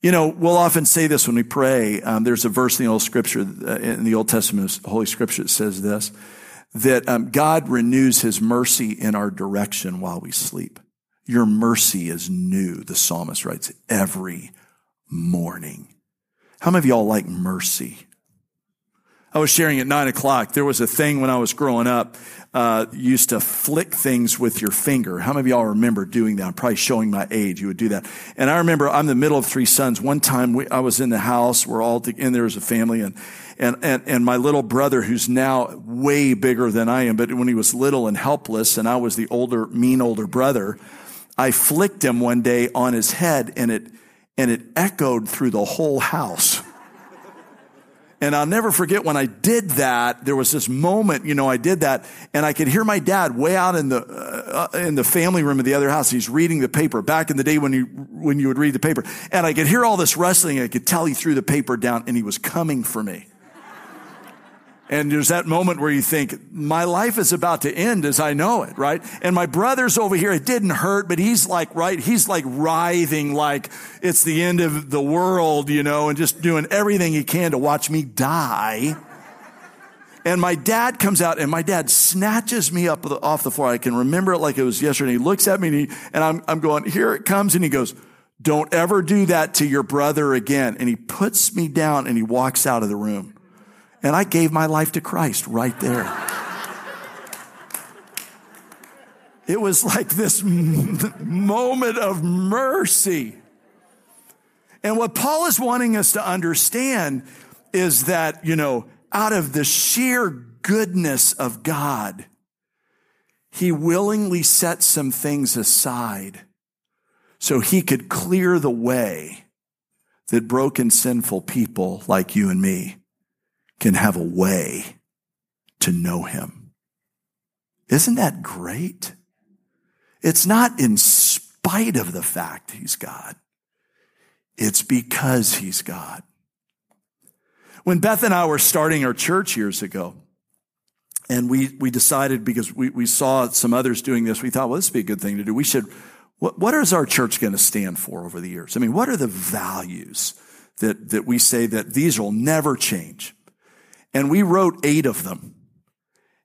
You 0.02 0.12
know, 0.12 0.28
we'll 0.28 0.58
often 0.58 0.86
say 0.86 1.08
this 1.08 1.28
when 1.28 1.38
we 1.38 1.44
pray. 1.44 2.02
Um, 2.02 2.26
there's 2.26 2.44
a 2.44 2.50
verse 2.50 2.78
in 2.80 2.86
the 2.86 2.92
Old 2.92 3.02
Scripture, 3.02 3.40
uh, 3.42 3.78
in 3.78 4.04
the 4.04 4.16
Old 4.16 4.28
Testament, 4.28 4.80
Holy 4.84 5.06
Scripture, 5.06 5.44
that 5.44 5.50
says 5.50 5.82
this 5.82 6.12
that 6.76 7.08
um, 7.08 7.30
God 7.30 7.70
renews 7.70 8.22
his 8.22 8.42
mercy 8.42 8.92
in 8.92 9.14
our 9.14 9.30
direction 9.30 10.00
while 10.00 10.20
we 10.20 10.32
sleep. 10.32 10.80
Your 11.26 11.46
mercy 11.46 12.10
is 12.10 12.30
new, 12.30 12.84
the 12.84 12.96
psalmist 12.96 13.46
writes, 13.46 13.72
every 13.88 14.52
morning. 15.10 15.94
How 16.60 16.72
many 16.72 16.80
of 16.80 16.86
y'all 16.86 17.06
like 17.06 17.28
mercy? 17.28 18.08
I 19.34 19.40
was 19.40 19.50
sharing 19.50 19.80
at 19.80 19.88
nine 19.88 20.08
o'clock. 20.08 20.54
There 20.54 20.64
was 20.64 20.80
a 20.80 20.86
thing 20.86 21.20
when 21.20 21.32
I 21.32 21.38
was 21.38 21.54
growing 21.54 21.88
up, 21.88 22.18
uh, 22.54 22.86
used 22.94 23.30
to 23.30 23.40
flick 23.40 23.96
things 23.96 24.38
with 24.38 24.62
your 24.62 24.70
finger. 24.70 25.18
How 25.18 25.34
many 25.34 25.42
of 25.42 25.48
y'all 25.48 25.66
remember 25.66 26.06
doing 26.06 26.36
that? 26.36 26.46
I'm 26.46 26.54
probably 26.54 26.76
showing 26.76 27.10
my 27.10 27.28
age. 27.32 27.60
You 27.60 27.68
would 27.68 27.78
do 27.78 27.90
that. 27.90 28.06
And 28.38 28.52
I 28.52 28.60
remember 28.60 28.88
I'm 28.88 29.08
the 29.08 29.16
middle 29.16 29.38
of 29.38 29.48
three 29.48 29.66
sons. 29.66 30.00
One 30.00 30.20
time 30.20 30.54
we, 30.54 30.68
I 30.68 30.82
was 30.82 31.00
in 31.00 31.10
the 31.10 31.18
house. 31.18 31.66
We're 31.66 31.82
all 31.82 32.00
in 32.06 32.32
there 32.32 32.46
as 32.46 32.56
a 32.56 32.62
family 32.62 33.02
and 33.02 33.16
and, 33.58 33.78
and, 33.84 34.04
and 34.08 34.26
my 34.26 34.38
little 34.38 34.64
brother, 34.64 35.04
who's 35.04 35.30
now 35.30 35.76
way 35.86 36.34
bigger 36.34 36.72
than 36.72 36.90
I 36.90 37.04
am, 37.04 37.16
but 37.16 37.32
when 37.32 37.48
he 37.48 37.54
was 37.54 37.74
little 37.74 38.08
and 38.08 38.18
helpless, 38.18 38.80
and 38.80 38.88
I 38.88 38.98
was 38.98 39.16
the 39.16 39.28
older, 39.30 39.68
mean 39.68 40.02
older 40.02 40.26
brother, 40.26 40.80
I 41.38 41.52
flicked 41.52 42.04
him 42.04 42.20
one 42.20 42.42
day 42.42 42.70
on 42.74 42.94
his 42.94 43.12
head 43.12 43.54
and 43.56 43.72
it, 43.72 43.84
and 44.38 44.50
it 44.50 44.62
echoed 44.76 45.30
through 45.30 45.52
the 45.52 45.66
whole 45.66 46.00
house. 46.00 46.64
And 48.24 48.38
I'll 48.38 48.46
never 48.46 48.72
forget 48.72 49.04
when 49.04 49.18
I 49.18 49.26
did 49.26 49.72
that, 49.72 50.24
there 50.24 50.36
was 50.38 50.50
this 50.50 50.70
moment, 50.70 51.26
you 51.26 51.36
know, 51.36 51.50
I 51.50 51.58
did 51.58 51.82
that 51.82 52.06
and 52.34 52.46
I 52.46 52.54
could 52.54 52.70
hear 52.70 52.86
my 52.86 53.00
dad 53.00 53.36
way 53.36 53.54
out 53.58 53.76
in 53.76 53.90
the, 53.90 53.98
uh, 53.98 54.70
uh 54.74 54.78
in 54.78 54.96
the 54.96 55.04
family 55.04 55.44
room 55.44 55.60
of 55.60 55.66
the 55.66 55.74
other 55.74 55.90
house. 55.90 56.10
He's 56.10 56.30
reading 56.30 56.62
the 56.62 56.70
paper 56.70 57.02
back 57.02 57.32
in 57.32 57.36
the 57.36 57.44
day 57.44 57.58
when 57.58 57.74
you, 57.74 57.84
when 57.84 58.40
you 58.40 58.48
would 58.48 58.58
read 58.58 58.76
the 58.76 58.80
paper. 58.80 59.04
And 59.34 59.46
I 59.46 59.52
could 59.52 59.68
hear 59.68 59.84
all 59.84 59.98
this 59.98 60.16
wrestling. 60.16 60.62
I 60.62 60.70
could 60.70 60.88
tell 60.88 61.04
he 61.04 61.14
threw 61.14 61.36
the 61.36 61.44
paper 61.44 61.76
down 61.76 62.06
and 62.08 62.16
he 62.16 62.24
was 62.24 62.38
coming 62.38 62.86
for 62.86 63.04
me. 63.04 63.28
And 64.94 65.12
there's 65.12 65.30
that 65.30 65.48
moment 65.48 65.80
where 65.80 65.90
you 65.90 66.04
think, 66.04 66.52
my 66.52 66.84
life 66.84 67.18
is 67.18 67.34
about 67.34 67.64
to 67.64 67.74
end 67.74 68.06
as 68.06 68.20
I 68.20 68.34
know 68.34 68.62
it, 68.62 68.78
right? 68.78 69.02
And 69.24 69.34
my 69.34 69.48
brother's 69.48 69.98
over 69.98 70.16
here. 70.16 70.32
It 70.32 70.46
didn't 70.46 70.70
hurt, 70.70 71.08
but 71.08 71.18
he's 71.18 71.48
like, 71.48 71.74
right? 71.74 72.00
He's 72.00 72.30
like 72.30 72.44
writhing 72.46 73.34
like 73.34 73.72
it's 74.04 74.24
the 74.24 74.44
end 74.44 74.60
of 74.60 74.92
the 74.92 75.02
world, 75.02 75.72
you 75.72 75.82
know, 75.82 76.10
and 76.10 76.18
just 76.18 76.44
doing 76.44 76.68
everything 76.70 77.12
he 77.12 77.24
can 77.24 77.52
to 77.52 77.58
watch 77.58 77.90
me 77.90 78.04
die. 78.04 78.96
And 80.26 80.40
my 80.40 80.54
dad 80.54 81.00
comes 81.00 81.24
out 81.24 81.40
and 81.40 81.50
my 81.50 81.64
dad 81.64 81.90
snatches 81.90 82.72
me 82.72 82.88
up 82.88 83.04
off 83.24 83.42
the 83.42 83.50
floor. 83.50 83.70
I 83.70 83.80
can 83.80 83.96
remember 83.96 84.34
it 84.34 84.38
like 84.38 84.60
it 84.60 84.64
was 84.64 84.80
yesterday. 84.80 85.14
He 85.14 85.18
looks 85.18 85.48
at 85.48 85.60
me 85.60 85.70
and, 85.70 85.78
he, 85.78 85.90
and 86.14 86.24
I'm, 86.24 86.44
I'm 86.48 86.60
going, 86.60 86.84
here 86.86 87.16
it 87.16 87.26
comes. 87.26 87.56
And 87.56 87.64
he 87.64 87.70
goes, 87.72 87.96
don't 88.40 88.72
ever 88.72 89.02
do 89.02 89.26
that 89.26 89.56
to 89.56 89.66
your 89.66 89.82
brother 89.82 90.36
again. 90.36 90.78
And 90.80 90.88
he 90.88 90.96
puts 90.96 91.56
me 91.56 91.68
down 91.68 92.06
and 92.06 92.16
he 92.16 92.22
walks 92.22 92.68
out 92.68 92.84
of 92.84 92.90
the 92.90 92.96
room. 92.96 93.33
And 94.04 94.16
I 94.16 94.26
gave 94.26 94.52
my 94.52 94.66
life 94.66 94.92
to 94.92 95.02
Christ 95.02 95.48
right 95.48 95.80
there. 95.80 96.04
It 99.48 99.60
was 99.60 99.84
like 99.84 100.10
this 100.10 100.44
moment 100.44 101.98
of 101.98 102.24
mercy. 102.24 103.38
And 104.84 104.98
what 104.98 105.16
Paul 105.16 105.48
is 105.48 105.60
wanting 105.60 105.96
us 105.96 106.12
to 106.14 106.28
understand 106.28 107.24
is 107.72 108.06
that, 108.06 108.46
you 108.46 108.56
know, 108.56 108.86
out 109.12 109.32
of 109.32 109.54
the 109.54 109.64
sheer 109.64 110.30
goodness 110.30 111.34
of 111.34 111.64
God, 111.64 112.26
he 113.52 113.72
willingly 113.72 114.44
set 114.44 114.84
some 114.84 115.12
things 115.12 115.56
aside 115.56 116.42
so 117.40 117.60
he 117.60 117.82
could 117.82 118.10
clear 118.10 118.60
the 118.60 118.72
way 118.72 119.46
that 120.30 120.48
broken, 120.48 120.90
sinful 120.90 121.42
people 121.42 122.04
like 122.08 122.36
you 122.36 122.50
and 122.50 122.62
me 122.62 123.03
can 123.80 123.94
have 123.96 124.16
a 124.16 124.24
way 124.24 124.98
to 125.80 125.92
know 125.92 126.24
him. 126.24 126.72
Isn't 127.90 128.16
that 128.16 128.42
great? 128.42 129.14
It's 130.22 130.46
not 130.46 130.80
in 130.80 130.98
spite 130.98 131.98
of 131.98 132.14
the 132.14 132.24
fact 132.24 132.72
he's 132.72 132.96
God. 132.96 133.36
It's 134.58 134.82
because 134.82 135.56
he's 135.56 135.82
God. 135.82 136.24
When 137.84 138.00
Beth 138.00 138.24
and 138.24 138.34
I 138.34 138.46
were 138.46 138.60
starting 138.60 139.04
our 139.04 139.14
church 139.14 139.58
years 139.58 139.82
ago, 139.82 140.16
and 141.30 141.50
we, 141.50 141.76
we 141.80 141.92
decided 141.92 142.46
because 142.46 142.74
we, 142.74 142.90
we 142.90 143.06
saw 143.06 143.50
some 143.50 143.74
others 143.74 144.02
doing 144.02 144.24
this, 144.24 144.42
we 144.42 144.50
thought, 144.50 144.70
well, 144.70 144.78
this 144.78 144.90
would 144.90 144.94
be 144.94 145.00
a 145.02 145.04
good 145.04 145.22
thing 145.22 145.38
to 145.38 145.44
do. 145.44 145.54
We 145.54 145.64
should, 145.64 145.86
what, 146.40 146.60
what 146.60 146.74
is 146.74 146.94
our 146.94 147.06
church 147.06 147.40
going 147.40 147.54
to 147.54 147.60
stand 147.60 148.00
for 148.00 148.26
over 148.26 148.40
the 148.40 148.50
years? 148.50 148.78
I 148.78 148.80
mean, 148.80 148.94
what 148.94 149.10
are 149.10 149.18
the 149.18 149.28
values 149.28 150.34
that, 150.80 151.10
that 151.10 151.26
we 151.26 151.40
say 151.40 151.66
that 151.66 151.94
these 151.94 152.20
will 152.20 152.32
never 152.32 152.76
change? 152.76 153.36
And 154.14 154.30
we 154.30 154.44
wrote 154.44 154.86
eight 154.86 155.06
of 155.06 155.24
them. 155.24 155.56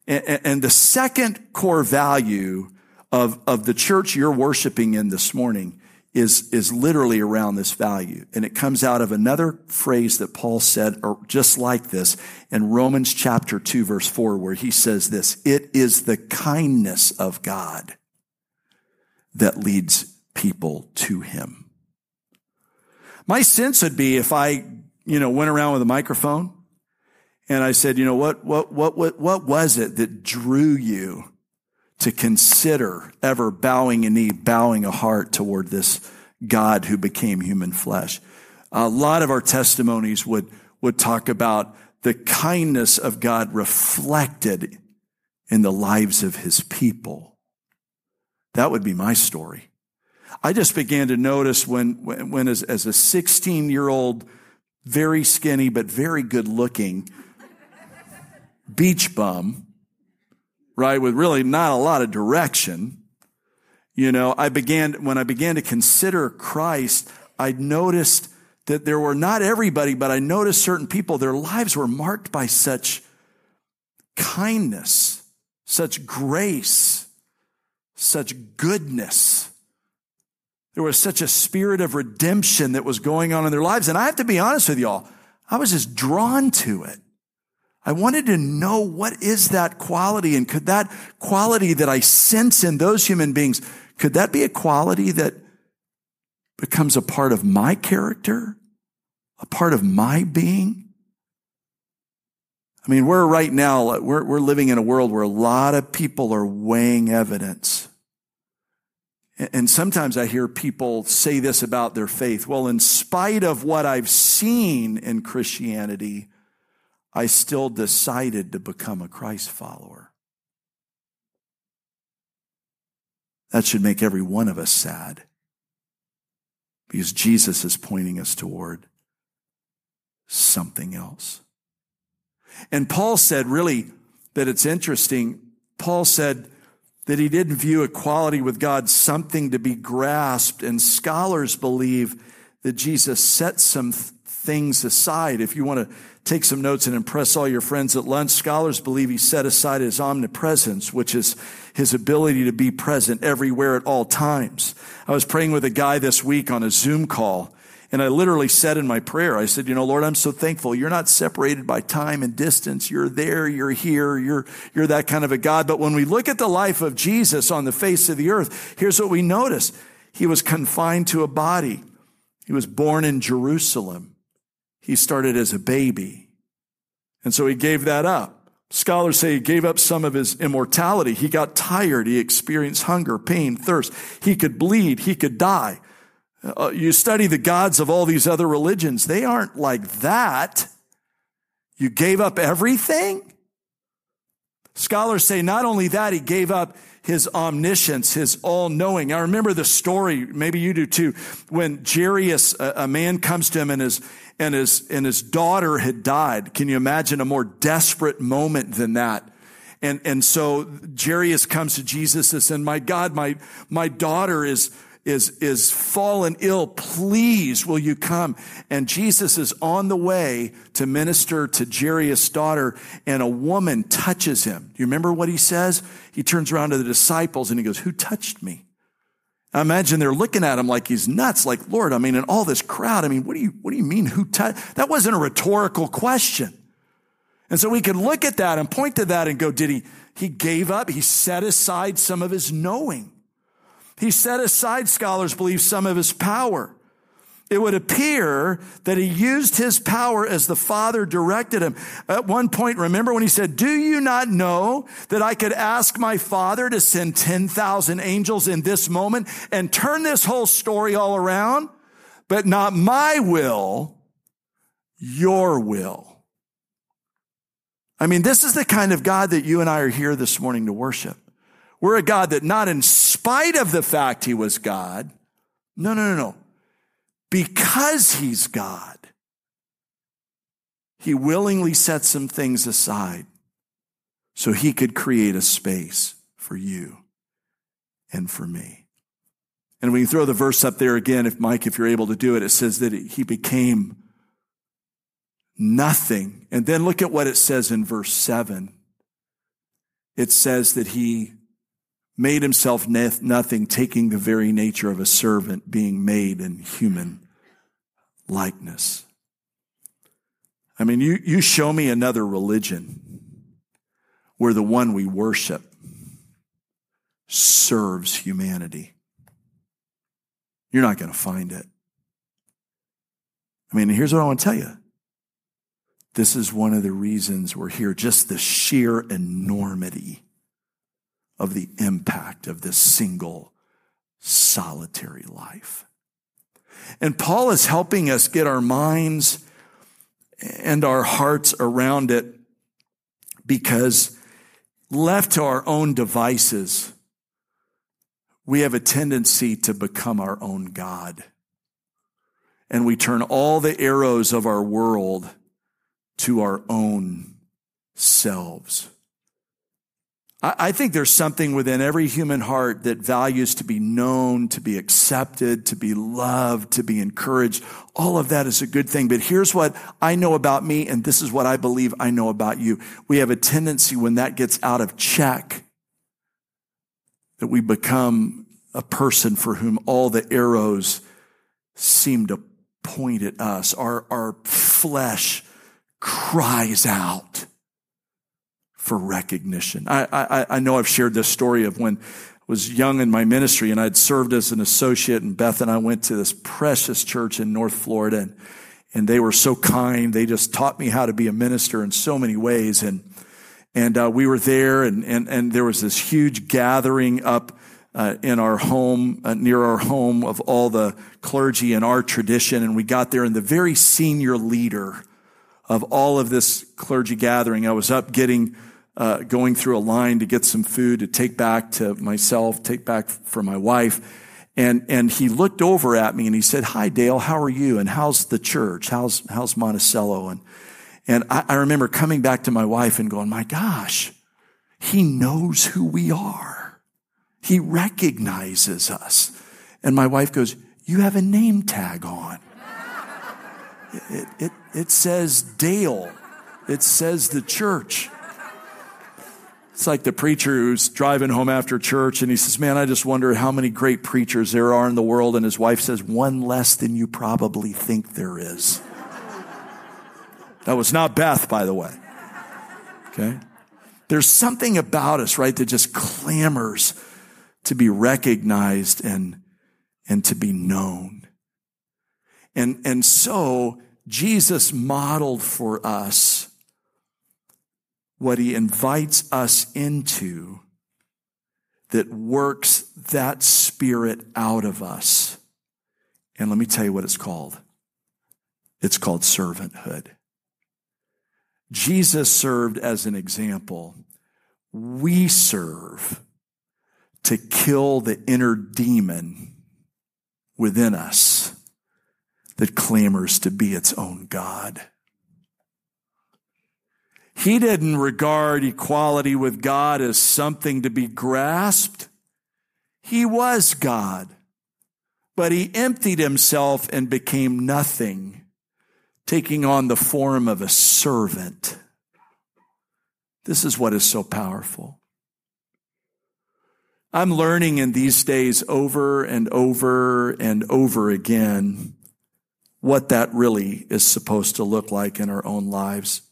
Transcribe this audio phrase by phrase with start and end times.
[0.06, 2.70] And, and the second core value
[3.12, 5.80] of, of the church you're worshiping in this morning
[6.14, 8.24] is, is literally around this value.
[8.34, 12.16] And it comes out of another phrase that Paul said, or just like this
[12.50, 17.42] in Romans chapter 2 verse 4, where he says this, it is the kindness of
[17.42, 17.96] God
[19.34, 21.70] that leads people to him.
[23.26, 24.64] My sense would be if I,
[25.04, 26.57] you know, went around with a microphone
[27.48, 31.32] and I said, you know, what, what, what, what, what was it that drew you
[32.00, 36.12] to consider ever bowing a knee, bowing a heart toward this
[36.46, 38.20] God who became human flesh?
[38.70, 40.46] A lot of our testimonies would,
[40.82, 44.78] would talk about the kindness of God reflected
[45.50, 47.38] in the lives of his people.
[48.54, 49.70] That would be my story.
[50.42, 54.24] I just began to notice when, when, when as, as a 16 year old,
[54.84, 57.08] very skinny, but very good looking,
[58.72, 59.66] beach bum,
[60.76, 63.02] right, with really not a lot of direction,
[63.94, 68.28] you know, I began, when I began to consider Christ, I noticed
[68.66, 72.46] that there were not everybody, but I noticed certain people, their lives were marked by
[72.46, 73.02] such
[74.14, 75.22] kindness,
[75.64, 77.06] such grace,
[77.96, 79.50] such goodness.
[80.74, 83.88] There was such a spirit of redemption that was going on in their lives.
[83.88, 85.08] And I have to be honest with y'all,
[85.50, 87.00] I was just drawn to it.
[87.88, 92.62] I wanted to know what is that quality and could that quality that I sense
[92.62, 93.62] in those human beings,
[93.96, 95.32] could that be a quality that
[96.58, 98.58] becomes a part of my character,
[99.38, 100.90] a part of my being?
[102.86, 105.90] I mean, we're right now, we're, we're living in a world where a lot of
[105.90, 107.88] people are weighing evidence.
[109.38, 112.46] And sometimes I hear people say this about their faith.
[112.46, 116.28] Well, in spite of what I've seen in Christianity,
[117.12, 120.12] I still decided to become a Christ follower.
[123.50, 125.22] That should make every one of us sad
[126.88, 128.86] because Jesus is pointing us toward
[130.26, 131.40] something else.
[132.70, 133.86] And Paul said, really,
[134.34, 135.40] that it's interesting.
[135.78, 136.48] Paul said
[137.06, 142.22] that he didn't view equality with God something to be grasped, and scholars believe
[142.62, 143.92] that Jesus set some
[144.48, 145.42] things aside.
[145.42, 148.80] If you want to take some notes and impress all your friends at lunch, scholars
[148.80, 151.36] believe he set aside his omnipresence, which is
[151.74, 154.74] his ability to be present everywhere at all times.
[155.06, 157.54] I was praying with a guy this week on a Zoom call
[157.90, 160.74] and I literally said in my prayer, I said, you know, Lord, I'm so thankful.
[160.74, 162.90] You're not separated by time and distance.
[162.90, 163.48] You're there.
[163.48, 164.18] You're here.
[164.18, 165.66] You're, you're that kind of a God.
[165.66, 168.74] But when we look at the life of Jesus on the face of the earth,
[168.78, 169.72] here's what we notice.
[170.12, 171.82] He was confined to a body.
[172.44, 174.16] He was born in Jerusalem.
[174.88, 176.30] He started as a baby.
[177.22, 178.50] And so he gave that up.
[178.70, 181.12] Scholars say he gave up some of his immortality.
[181.12, 182.06] He got tired.
[182.06, 183.92] He experienced hunger, pain, thirst.
[184.22, 185.00] He could bleed.
[185.00, 185.80] He could die.
[186.42, 190.68] Uh, you study the gods of all these other religions, they aren't like that.
[191.76, 193.34] You gave up everything?
[194.74, 199.14] Scholars say not only that, he gave up his omniscience, his all knowing.
[199.14, 201.14] I remember the story, maybe you do too,
[201.48, 204.02] when Jairus, a, a man comes to him and his,
[204.38, 206.52] and his, and his daughter had died.
[206.52, 209.26] Can you imagine a more desperate moment than that?
[209.80, 210.70] And, and so
[211.02, 213.36] Jairus comes to Jesus and says, my God, my,
[213.70, 214.70] my daughter is,
[215.08, 216.66] is, is fallen ill.
[216.66, 218.36] Please, will you come?
[218.68, 224.44] And Jesus is on the way to minister to Jairus' daughter, and a woman touches
[224.44, 224.70] him.
[224.74, 225.82] Do you remember what he says?
[226.12, 228.66] He turns around to the disciples and he goes, Who touched me?
[229.54, 232.44] I imagine they're looking at him like he's nuts, like, Lord, I mean, in all
[232.44, 234.74] this crowd, I mean, what do you, what do you mean, who touched?
[234.74, 236.52] That wasn't a rhetorical question.
[237.48, 239.84] And so we can look at that and point to that and go, did he,
[240.14, 243.10] he gave up, he set aside some of his knowing.
[243.98, 246.74] He set aside, scholars believe, some of his power.
[247.50, 251.76] It would appear that he used his power as the Father directed him.
[252.06, 255.98] At one point, remember when he said, Do you not know that I could ask
[255.98, 261.16] my Father to send 10,000 angels in this moment and turn this whole story all
[261.16, 261.70] around?
[262.28, 263.96] But not my will,
[264.98, 266.22] your will.
[267.98, 270.38] I mean, this is the kind of God that you and I are here this
[270.38, 271.16] morning to worship.
[271.80, 272.82] We're a God that not in
[273.28, 275.10] spite of the fact he was God,
[275.76, 276.36] no, no, no, no.
[277.30, 278.96] Because he's God,
[280.98, 283.26] he willingly set some things aside
[284.34, 286.98] so he could create a space for you
[288.10, 288.86] and for me.
[289.82, 292.16] And when you throw the verse up there again, if Mike, if you're able to
[292.16, 293.96] do it, it says that he became
[295.58, 296.46] nothing.
[296.50, 298.72] And then look at what it says in verse seven.
[300.16, 301.34] It says that he
[302.20, 307.20] made himself nothing, taking the very nature of a servant, being made in human
[308.28, 309.04] likeness.
[310.80, 313.56] I mean, you, you show me another religion
[314.36, 315.62] where the one we worship
[317.28, 318.94] serves humanity.
[320.72, 321.66] You're not going to find it.
[323.72, 324.76] I mean, here's what I want to tell you.
[326.14, 330.27] This is one of the reasons we're here, just the sheer enormity
[331.38, 333.52] of the impact of this single
[334.18, 335.84] solitary life.
[337.00, 339.44] And Paul is helping us get our minds
[340.60, 342.26] and our hearts around it
[343.46, 344.16] because
[344.90, 346.92] left to our own devices,
[348.46, 351.24] we have a tendency to become our own God.
[352.70, 355.28] And we turn all the arrows of our world
[356.18, 357.36] to our own
[357.94, 358.90] selves.
[360.40, 364.78] I think there's something within every human heart that values to be known, to be
[364.78, 367.64] accepted, to be loved, to be encouraged.
[367.96, 369.08] All of that is a good thing.
[369.08, 372.28] But here's what I know about me, and this is what I believe I know
[372.28, 372.78] about you.
[373.08, 375.64] We have a tendency when that gets out of check
[377.40, 381.00] that we become a person for whom all the arrows
[381.74, 382.40] seem to
[382.84, 383.74] point at us.
[383.74, 385.42] Our, our flesh
[385.98, 387.46] cries out
[388.78, 389.84] for recognition.
[389.88, 393.24] I, I, I know I've shared this story of when I was young in my
[393.24, 397.04] ministry and I'd served as an associate and Beth and I went to this precious
[397.04, 398.36] church in North Florida and,
[398.94, 400.14] and they were so kind.
[400.14, 402.82] They just taught me how to be a minister in so many ways.
[402.82, 403.02] And,
[403.74, 407.58] and uh, we were there and, and, and there was this huge gathering up
[407.94, 412.62] uh, in our home, uh, near our home of all the clergy in our tradition.
[412.62, 415.02] And we got there and the very senior leader
[415.68, 418.56] of all of this clergy gathering, I was up getting
[418.96, 422.84] uh, going through a line to get some food to take back to myself, take
[422.84, 424.24] back for my wife.
[424.56, 427.78] And, and he looked over at me and he said, Hi, Dale, how are you?
[427.78, 428.88] And how's the church?
[428.88, 430.30] How's, how's Monticello?
[430.30, 430.40] And,
[431.06, 434.12] and I, I remember coming back to my wife and going, My gosh,
[434.80, 436.80] he knows who we are.
[437.40, 439.30] He recognizes us.
[439.84, 442.40] And my wife goes, You have a name tag on.
[444.10, 446.12] It, it, it says Dale.
[446.68, 448.10] It says the church.
[449.72, 453.06] It's like the preacher who's driving home after church and he says, Man, I just
[453.06, 455.36] wonder how many great preachers there are in the world.
[455.36, 458.82] And his wife says, One less than you probably think there is.
[460.64, 461.94] That was not Beth, by the way.
[463.08, 463.38] Okay?
[464.08, 466.92] There's something about us, right, that just clamors
[467.64, 469.42] to be recognized and,
[470.08, 471.26] and to be known.
[472.54, 476.48] And, and so Jesus modeled for us
[478.16, 480.60] what he invites us into
[481.90, 485.38] that works that spirit out of us.
[486.38, 487.60] And let me tell you what it's called.
[488.80, 490.08] It's called servanthood.
[491.70, 493.94] Jesus served as an example.
[494.72, 496.20] We serve
[497.24, 499.54] to kill the inner demon
[500.56, 501.57] within us
[502.58, 504.82] that clamors to be its own God.
[507.34, 512.08] He didn't regard equality with God as something to be grasped.
[513.00, 514.28] He was God,
[515.36, 518.44] but he emptied himself and became nothing,
[519.24, 521.78] taking on the form of a servant.
[523.44, 524.98] This is what is so powerful.
[527.12, 531.94] I'm learning in these days over and over and over again
[532.80, 536.22] what that really is supposed to look like in our own lives.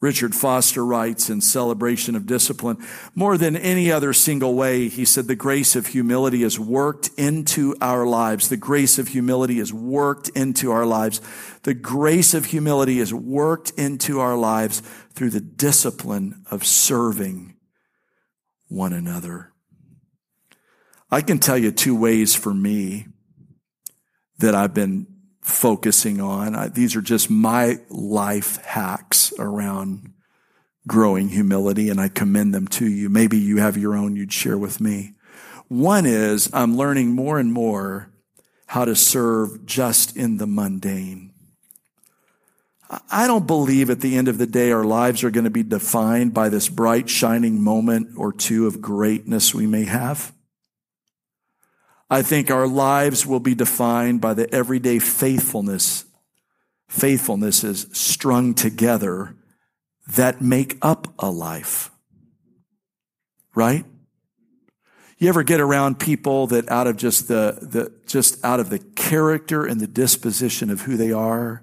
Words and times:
Richard 0.00 0.34
Foster 0.34 0.84
writes 0.84 1.28
in 1.28 1.42
Celebration 1.42 2.16
of 2.16 2.26
Discipline, 2.26 2.78
more 3.14 3.36
than 3.36 3.54
any 3.54 3.92
other 3.92 4.14
single 4.14 4.54
way, 4.54 4.88
he 4.88 5.04
said, 5.04 5.26
the 5.26 5.36
grace 5.36 5.76
of 5.76 5.88
humility 5.88 6.42
is 6.42 6.58
worked 6.58 7.10
into 7.18 7.76
our 7.82 8.06
lives. 8.06 8.48
The 8.48 8.56
grace 8.56 8.98
of 8.98 9.08
humility 9.08 9.58
is 9.58 9.74
worked 9.74 10.30
into 10.30 10.72
our 10.72 10.86
lives. 10.86 11.20
The 11.64 11.74
grace 11.74 12.32
of 12.32 12.46
humility 12.46 12.98
is 12.98 13.12
worked 13.12 13.72
into 13.76 14.20
our 14.20 14.36
lives 14.36 14.80
through 15.12 15.30
the 15.30 15.40
discipline 15.40 16.46
of 16.50 16.64
serving 16.64 17.56
one 18.68 18.94
another. 18.94 19.52
I 21.10 21.20
can 21.20 21.38
tell 21.38 21.58
you 21.58 21.72
two 21.72 21.94
ways 21.94 22.34
for 22.34 22.54
me 22.54 23.08
that 24.38 24.54
I've 24.54 24.72
been 24.72 25.06
focusing 25.50 26.20
on. 26.20 26.54
I, 26.54 26.68
these 26.68 26.96
are 26.96 27.02
just 27.02 27.30
my 27.30 27.78
life 27.88 28.56
hacks 28.64 29.32
around 29.38 30.12
growing 30.86 31.28
humility, 31.28 31.90
and 31.90 32.00
I 32.00 32.08
commend 32.08 32.54
them 32.54 32.66
to 32.68 32.86
you. 32.86 33.08
Maybe 33.08 33.38
you 33.38 33.58
have 33.58 33.76
your 33.76 33.96
own 33.96 34.16
you'd 34.16 34.32
share 34.32 34.58
with 34.58 34.80
me. 34.80 35.14
One 35.68 36.06
is 36.06 36.50
I'm 36.52 36.76
learning 36.76 37.10
more 37.10 37.38
and 37.38 37.52
more 37.52 38.10
how 38.66 38.84
to 38.84 38.96
serve 38.96 39.66
just 39.66 40.16
in 40.16 40.38
the 40.38 40.46
mundane. 40.46 41.32
I 43.10 43.28
don't 43.28 43.46
believe 43.46 43.88
at 43.88 44.00
the 44.00 44.16
end 44.16 44.26
of 44.26 44.38
the 44.38 44.46
day 44.46 44.72
our 44.72 44.84
lives 44.84 45.22
are 45.22 45.30
going 45.30 45.44
to 45.44 45.50
be 45.50 45.62
defined 45.62 46.34
by 46.34 46.48
this 46.48 46.68
bright, 46.68 47.08
shining 47.08 47.62
moment 47.62 48.16
or 48.16 48.32
two 48.32 48.66
of 48.66 48.80
greatness 48.80 49.54
we 49.54 49.66
may 49.66 49.84
have. 49.84 50.32
I 52.10 52.22
think 52.22 52.50
our 52.50 52.66
lives 52.66 53.24
will 53.24 53.38
be 53.38 53.54
defined 53.54 54.20
by 54.20 54.34
the 54.34 54.52
everyday 54.52 54.98
faithfulness. 54.98 56.04
Faithfulness 56.88 57.62
is 57.62 57.86
strung 57.92 58.52
together 58.52 59.36
that 60.08 60.42
make 60.42 60.76
up 60.82 61.06
a 61.20 61.30
life. 61.30 61.92
Right? 63.54 63.84
You 65.18 65.28
ever 65.28 65.44
get 65.44 65.60
around 65.60 66.00
people 66.00 66.48
that 66.48 66.68
out 66.68 66.88
of 66.88 66.96
just 66.96 67.28
the, 67.28 67.58
the, 67.62 67.92
just 68.06 68.44
out 68.44 68.58
of 68.58 68.70
the 68.70 68.78
character 68.78 69.64
and 69.64 69.80
the 69.80 69.86
disposition 69.86 70.70
of 70.70 70.80
who 70.80 70.96
they 70.96 71.12
are, 71.12 71.62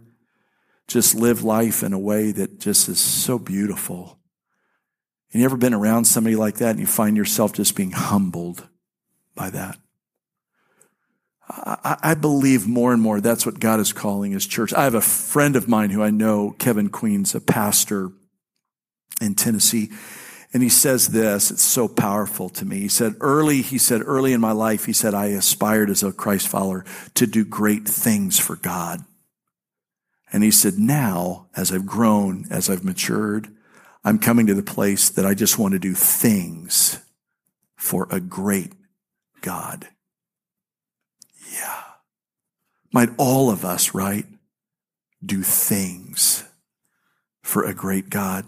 just 0.87 1.15
live 1.15 1.43
life 1.43 1.83
in 1.83 1.91
a 1.91 1.99
way 1.99 2.31
that 2.31 2.59
just 2.59 2.87
is 2.87 2.99
so 2.99 3.37
beautiful. 3.37 4.17
And 5.33 5.41
you 5.41 5.45
ever 5.45 5.57
been 5.57 5.73
around 5.73 6.05
somebody 6.05 6.37
like 6.37 6.57
that 6.57 6.71
and 6.71 6.79
you 6.79 6.85
find 6.85 7.17
yourself 7.17 7.51
just 7.51 7.75
being 7.75 7.91
humbled 7.91 8.65
by 9.35 9.49
that? 9.49 9.77
I, 11.49 12.13
believe 12.13 12.67
more 12.67 12.91
and 12.91 13.01
more 13.01 13.21
that's 13.21 13.45
what 13.45 13.59
God 13.59 13.79
is 13.79 13.93
calling 13.93 14.33
his 14.33 14.45
church. 14.45 14.73
I 14.73 14.83
have 14.83 14.95
a 14.95 15.01
friend 15.01 15.55
of 15.55 15.67
mine 15.67 15.91
who 15.91 16.03
I 16.03 16.09
know, 16.09 16.53
Kevin 16.59 16.89
Queen's 16.89 17.35
a 17.35 17.39
pastor 17.39 18.11
in 19.21 19.33
Tennessee. 19.35 19.89
And 20.53 20.61
he 20.61 20.69
says 20.69 21.09
this, 21.09 21.51
it's 21.51 21.63
so 21.63 21.87
powerful 21.87 22.49
to 22.49 22.65
me. 22.65 22.79
He 22.79 22.87
said, 22.87 23.15
early, 23.21 23.61
he 23.61 23.77
said, 23.77 24.01
early 24.05 24.33
in 24.33 24.41
my 24.41 24.51
life, 24.51 24.85
he 24.85 24.93
said, 24.93 25.13
I 25.13 25.27
aspired 25.27 25.89
as 25.89 26.03
a 26.03 26.11
Christ 26.11 26.47
follower 26.47 26.83
to 27.15 27.25
do 27.25 27.45
great 27.45 27.87
things 27.87 28.39
for 28.39 28.55
God. 28.57 29.05
And 30.31 30.43
he 30.43 30.51
said, 30.51 30.77
now, 30.77 31.47
as 31.55 31.71
I've 31.71 31.85
grown, 31.85 32.45
as 32.49 32.69
I've 32.69 32.83
matured, 32.83 33.47
I'm 34.03 34.19
coming 34.19 34.47
to 34.47 34.53
the 34.53 34.63
place 34.63 35.09
that 35.09 35.25
I 35.25 35.33
just 35.33 35.57
want 35.57 35.73
to 35.73 35.79
do 35.79 35.93
things 35.93 36.99
for 37.75 38.07
a 38.09 38.19
great 38.19 38.73
God. 39.41 39.87
Yeah. 41.57 41.83
Might 42.93 43.09
all 43.17 43.49
of 43.49 43.65
us, 43.65 43.93
right, 43.93 44.25
do 45.25 45.41
things 45.41 46.43
for 47.41 47.63
a 47.63 47.73
great 47.73 48.09
God? 48.09 48.45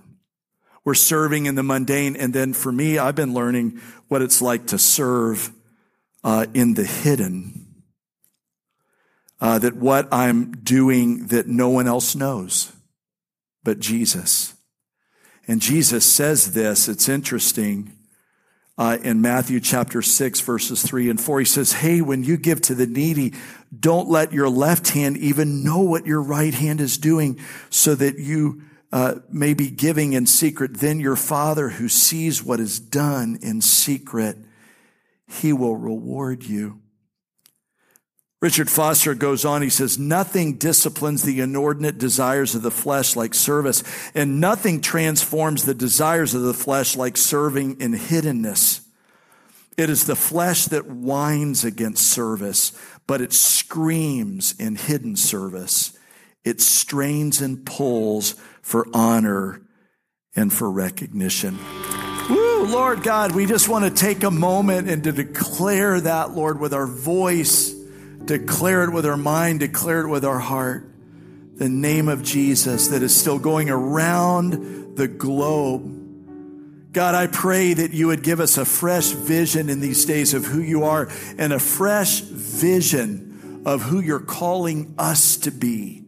We're 0.86 0.94
serving 0.94 1.46
in 1.46 1.56
the 1.56 1.64
mundane. 1.64 2.16
And 2.16 2.34
then 2.34 2.54
for 2.54 2.72
me, 2.72 2.98
I've 2.98 3.16
been 3.16 3.34
learning 3.34 3.82
what 4.08 4.22
it's 4.22 4.42
like 4.42 4.68
to 4.68 4.78
serve 4.78 5.52
uh, 6.24 6.46
in 6.54 6.76
the 6.76 6.86
hidden. 6.86 7.66
Uh, 9.42 9.58
that 9.60 9.76
what 9.76 10.08
I'm 10.12 10.52
doing 10.52 11.28
that 11.28 11.48
no 11.48 11.70
one 11.70 11.88
else 11.88 12.14
knows 12.14 12.74
but 13.64 13.80
Jesus. 13.80 14.56
And 15.48 15.62
Jesus 15.62 16.12
says 16.12 16.54
this, 16.54 16.88
it's 16.88 17.10
interesting. 17.10 17.96
Uh, 18.80 18.98
in 19.04 19.20
Matthew 19.20 19.60
chapter 19.60 20.02
6, 20.02 20.40
verses 20.40 20.82
3 20.82 21.10
and 21.10 21.20
4, 21.20 21.40
he 21.40 21.46
says, 21.46 21.74
Hey, 21.74 22.00
when 22.00 22.24
you 22.24 22.38
give 22.38 22.62
to 22.62 22.74
the 22.74 22.88
needy, 22.88 23.34
don't 23.78 24.08
let 24.08 24.32
your 24.32 24.48
left 24.48 24.92
hand 24.92 25.18
even 25.18 25.66
know 25.66 25.82
what 25.82 26.06
your 26.06 26.22
right 26.22 26.54
hand 26.54 26.80
is 26.80 26.98
doing, 26.98 27.38
so 27.70 27.94
that 27.96 28.20
you 28.20 28.62
uh, 28.94 29.16
may 29.30 29.54
be 29.54 29.70
giving 29.70 30.14
in 30.14 30.26
secret. 30.26 30.78
Then 30.78 31.02
your 31.02 31.18
Father 31.18 31.68
who 31.68 31.90
sees 31.90 32.42
what 32.42 32.62
is 32.62 32.80
done 32.80 33.38
in 33.42 33.60
secret, 33.60 34.38
he 35.28 35.52
will 35.52 35.76
reward 35.76 36.46
you. 36.46 36.80
Richard 38.42 38.70
Foster 38.70 39.14
goes 39.16 39.44
on, 39.44 39.62
he 39.62 39.70
says, 39.70 40.00
nothing 40.00 40.54
disciplines 40.54 41.24
the 41.24 41.42
inordinate 41.42 41.98
desires 41.98 42.56
of 42.56 42.62
the 42.62 42.72
flesh 42.72 43.18
like 43.18 43.34
service, 43.34 43.84
and 44.16 44.40
nothing 44.40 44.80
transforms 44.80 45.66
the 45.66 45.74
desires 45.74 46.34
of 46.34 46.44
the 46.44 46.54
flesh 46.54 46.96
like 46.96 47.18
serving 47.18 47.82
in 47.82 47.94
hiddenness. 47.94 48.80
It 49.78 49.90
is 49.90 50.06
the 50.06 50.16
flesh 50.16 50.66
that 50.66 50.88
whines 50.88 51.66
against 51.66 52.08
service, 52.08 52.72
but 53.08 53.20
it 53.20 53.34
screams 53.34 54.54
in 54.58 54.76
hidden 54.76 55.18
service. 55.18 55.98
It 56.46 56.62
strains 56.62 57.42
and 57.42 57.66
pulls 57.66 58.36
for 58.62 58.88
honor 58.94 59.62
and 60.34 60.52
for 60.52 60.72
recognition. 60.72 61.60
Woo, 62.30 62.66
Lord 62.68 63.04
God, 63.04 63.34
we 63.34 63.46
just 63.46 63.68
want 63.68 63.84
to 63.84 63.92
take 63.92 64.24
a 64.24 64.32
moment 64.32 64.90
and 64.90 65.04
to 65.04 65.12
declare 65.12 66.00
that, 66.00 66.32
Lord, 66.32 66.60
with 66.60 66.74
our 66.74 66.88
voice 66.88 67.79
declare 68.30 68.84
it 68.84 68.94
with 68.94 69.08
our 69.08 69.18
mind, 69.18 69.60
declare 69.60 70.02
it 70.02 70.08
with 70.08 70.24
our 70.24 70.38
heart. 70.38 70.88
The 71.56 71.68
name 71.68 72.08
of 72.08 72.22
Jesus 72.22 72.90
that 72.90 73.02
is 73.02 73.20
still 73.20 73.40
going 73.40 73.72
around 73.72 74.96
the 74.96 75.08
globe. 75.08 76.92
God, 76.92 77.16
I 77.16 77.26
pray 77.26 77.74
that 77.74 77.92
you 77.92 78.06
would 78.06 78.22
give 78.22 78.40
us 78.40 78.60
a 78.60 78.66
fresh 78.66 79.08
vision 79.08 79.68
in 79.68 79.80
these 79.80 80.06
days 80.06 80.36
of 80.36 80.46
who 80.46 80.62
you 80.62 80.84
are 80.84 81.10
and 81.40 81.52
a 81.52 81.58
fresh 81.58 82.20
vision 82.20 83.64
of 83.66 83.82
who 83.82 84.00
you're 84.00 84.20
calling 84.20 84.94
us 85.00 85.38
to 85.38 85.52
be 85.52 86.04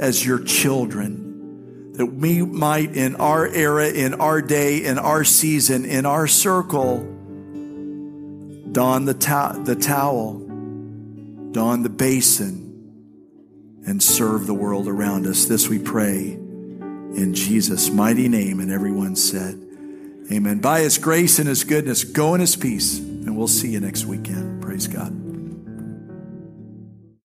as 0.00 0.26
your 0.26 0.42
children. 0.42 1.92
That 1.92 2.06
we 2.06 2.42
might, 2.42 2.96
in 2.96 3.14
our 3.14 3.46
era, 3.46 3.88
in 3.88 4.14
our 4.14 4.42
day, 4.42 4.84
in 4.84 4.98
our 4.98 5.22
season, 5.22 5.84
in 5.84 6.04
our 6.04 6.26
circle, 6.26 6.98
don 8.72 9.04
the, 9.04 9.14
ta- 9.14 9.52
the 9.52 9.76
towel 9.76 10.49
don 11.52 11.82
the 11.82 11.88
basin, 11.88 12.66
and 13.86 14.02
serve 14.02 14.46
the 14.46 14.54
world 14.54 14.86
around 14.88 15.26
us. 15.26 15.46
This 15.46 15.68
we 15.68 15.78
pray 15.78 16.32
in 16.32 17.32
Jesus' 17.34 17.90
mighty 17.90 18.28
name. 18.28 18.60
And 18.60 18.70
everyone 18.70 19.16
said, 19.16 19.58
Amen. 20.30 20.60
By 20.60 20.80
his 20.80 20.98
grace 20.98 21.38
and 21.38 21.48
his 21.48 21.64
goodness, 21.64 22.04
go 22.04 22.34
in 22.34 22.40
his 22.40 22.56
peace, 22.56 22.98
and 22.98 23.36
we'll 23.36 23.48
see 23.48 23.70
you 23.70 23.80
next 23.80 24.04
weekend. 24.04 24.62
Praise 24.62 24.86
God. 24.86 25.29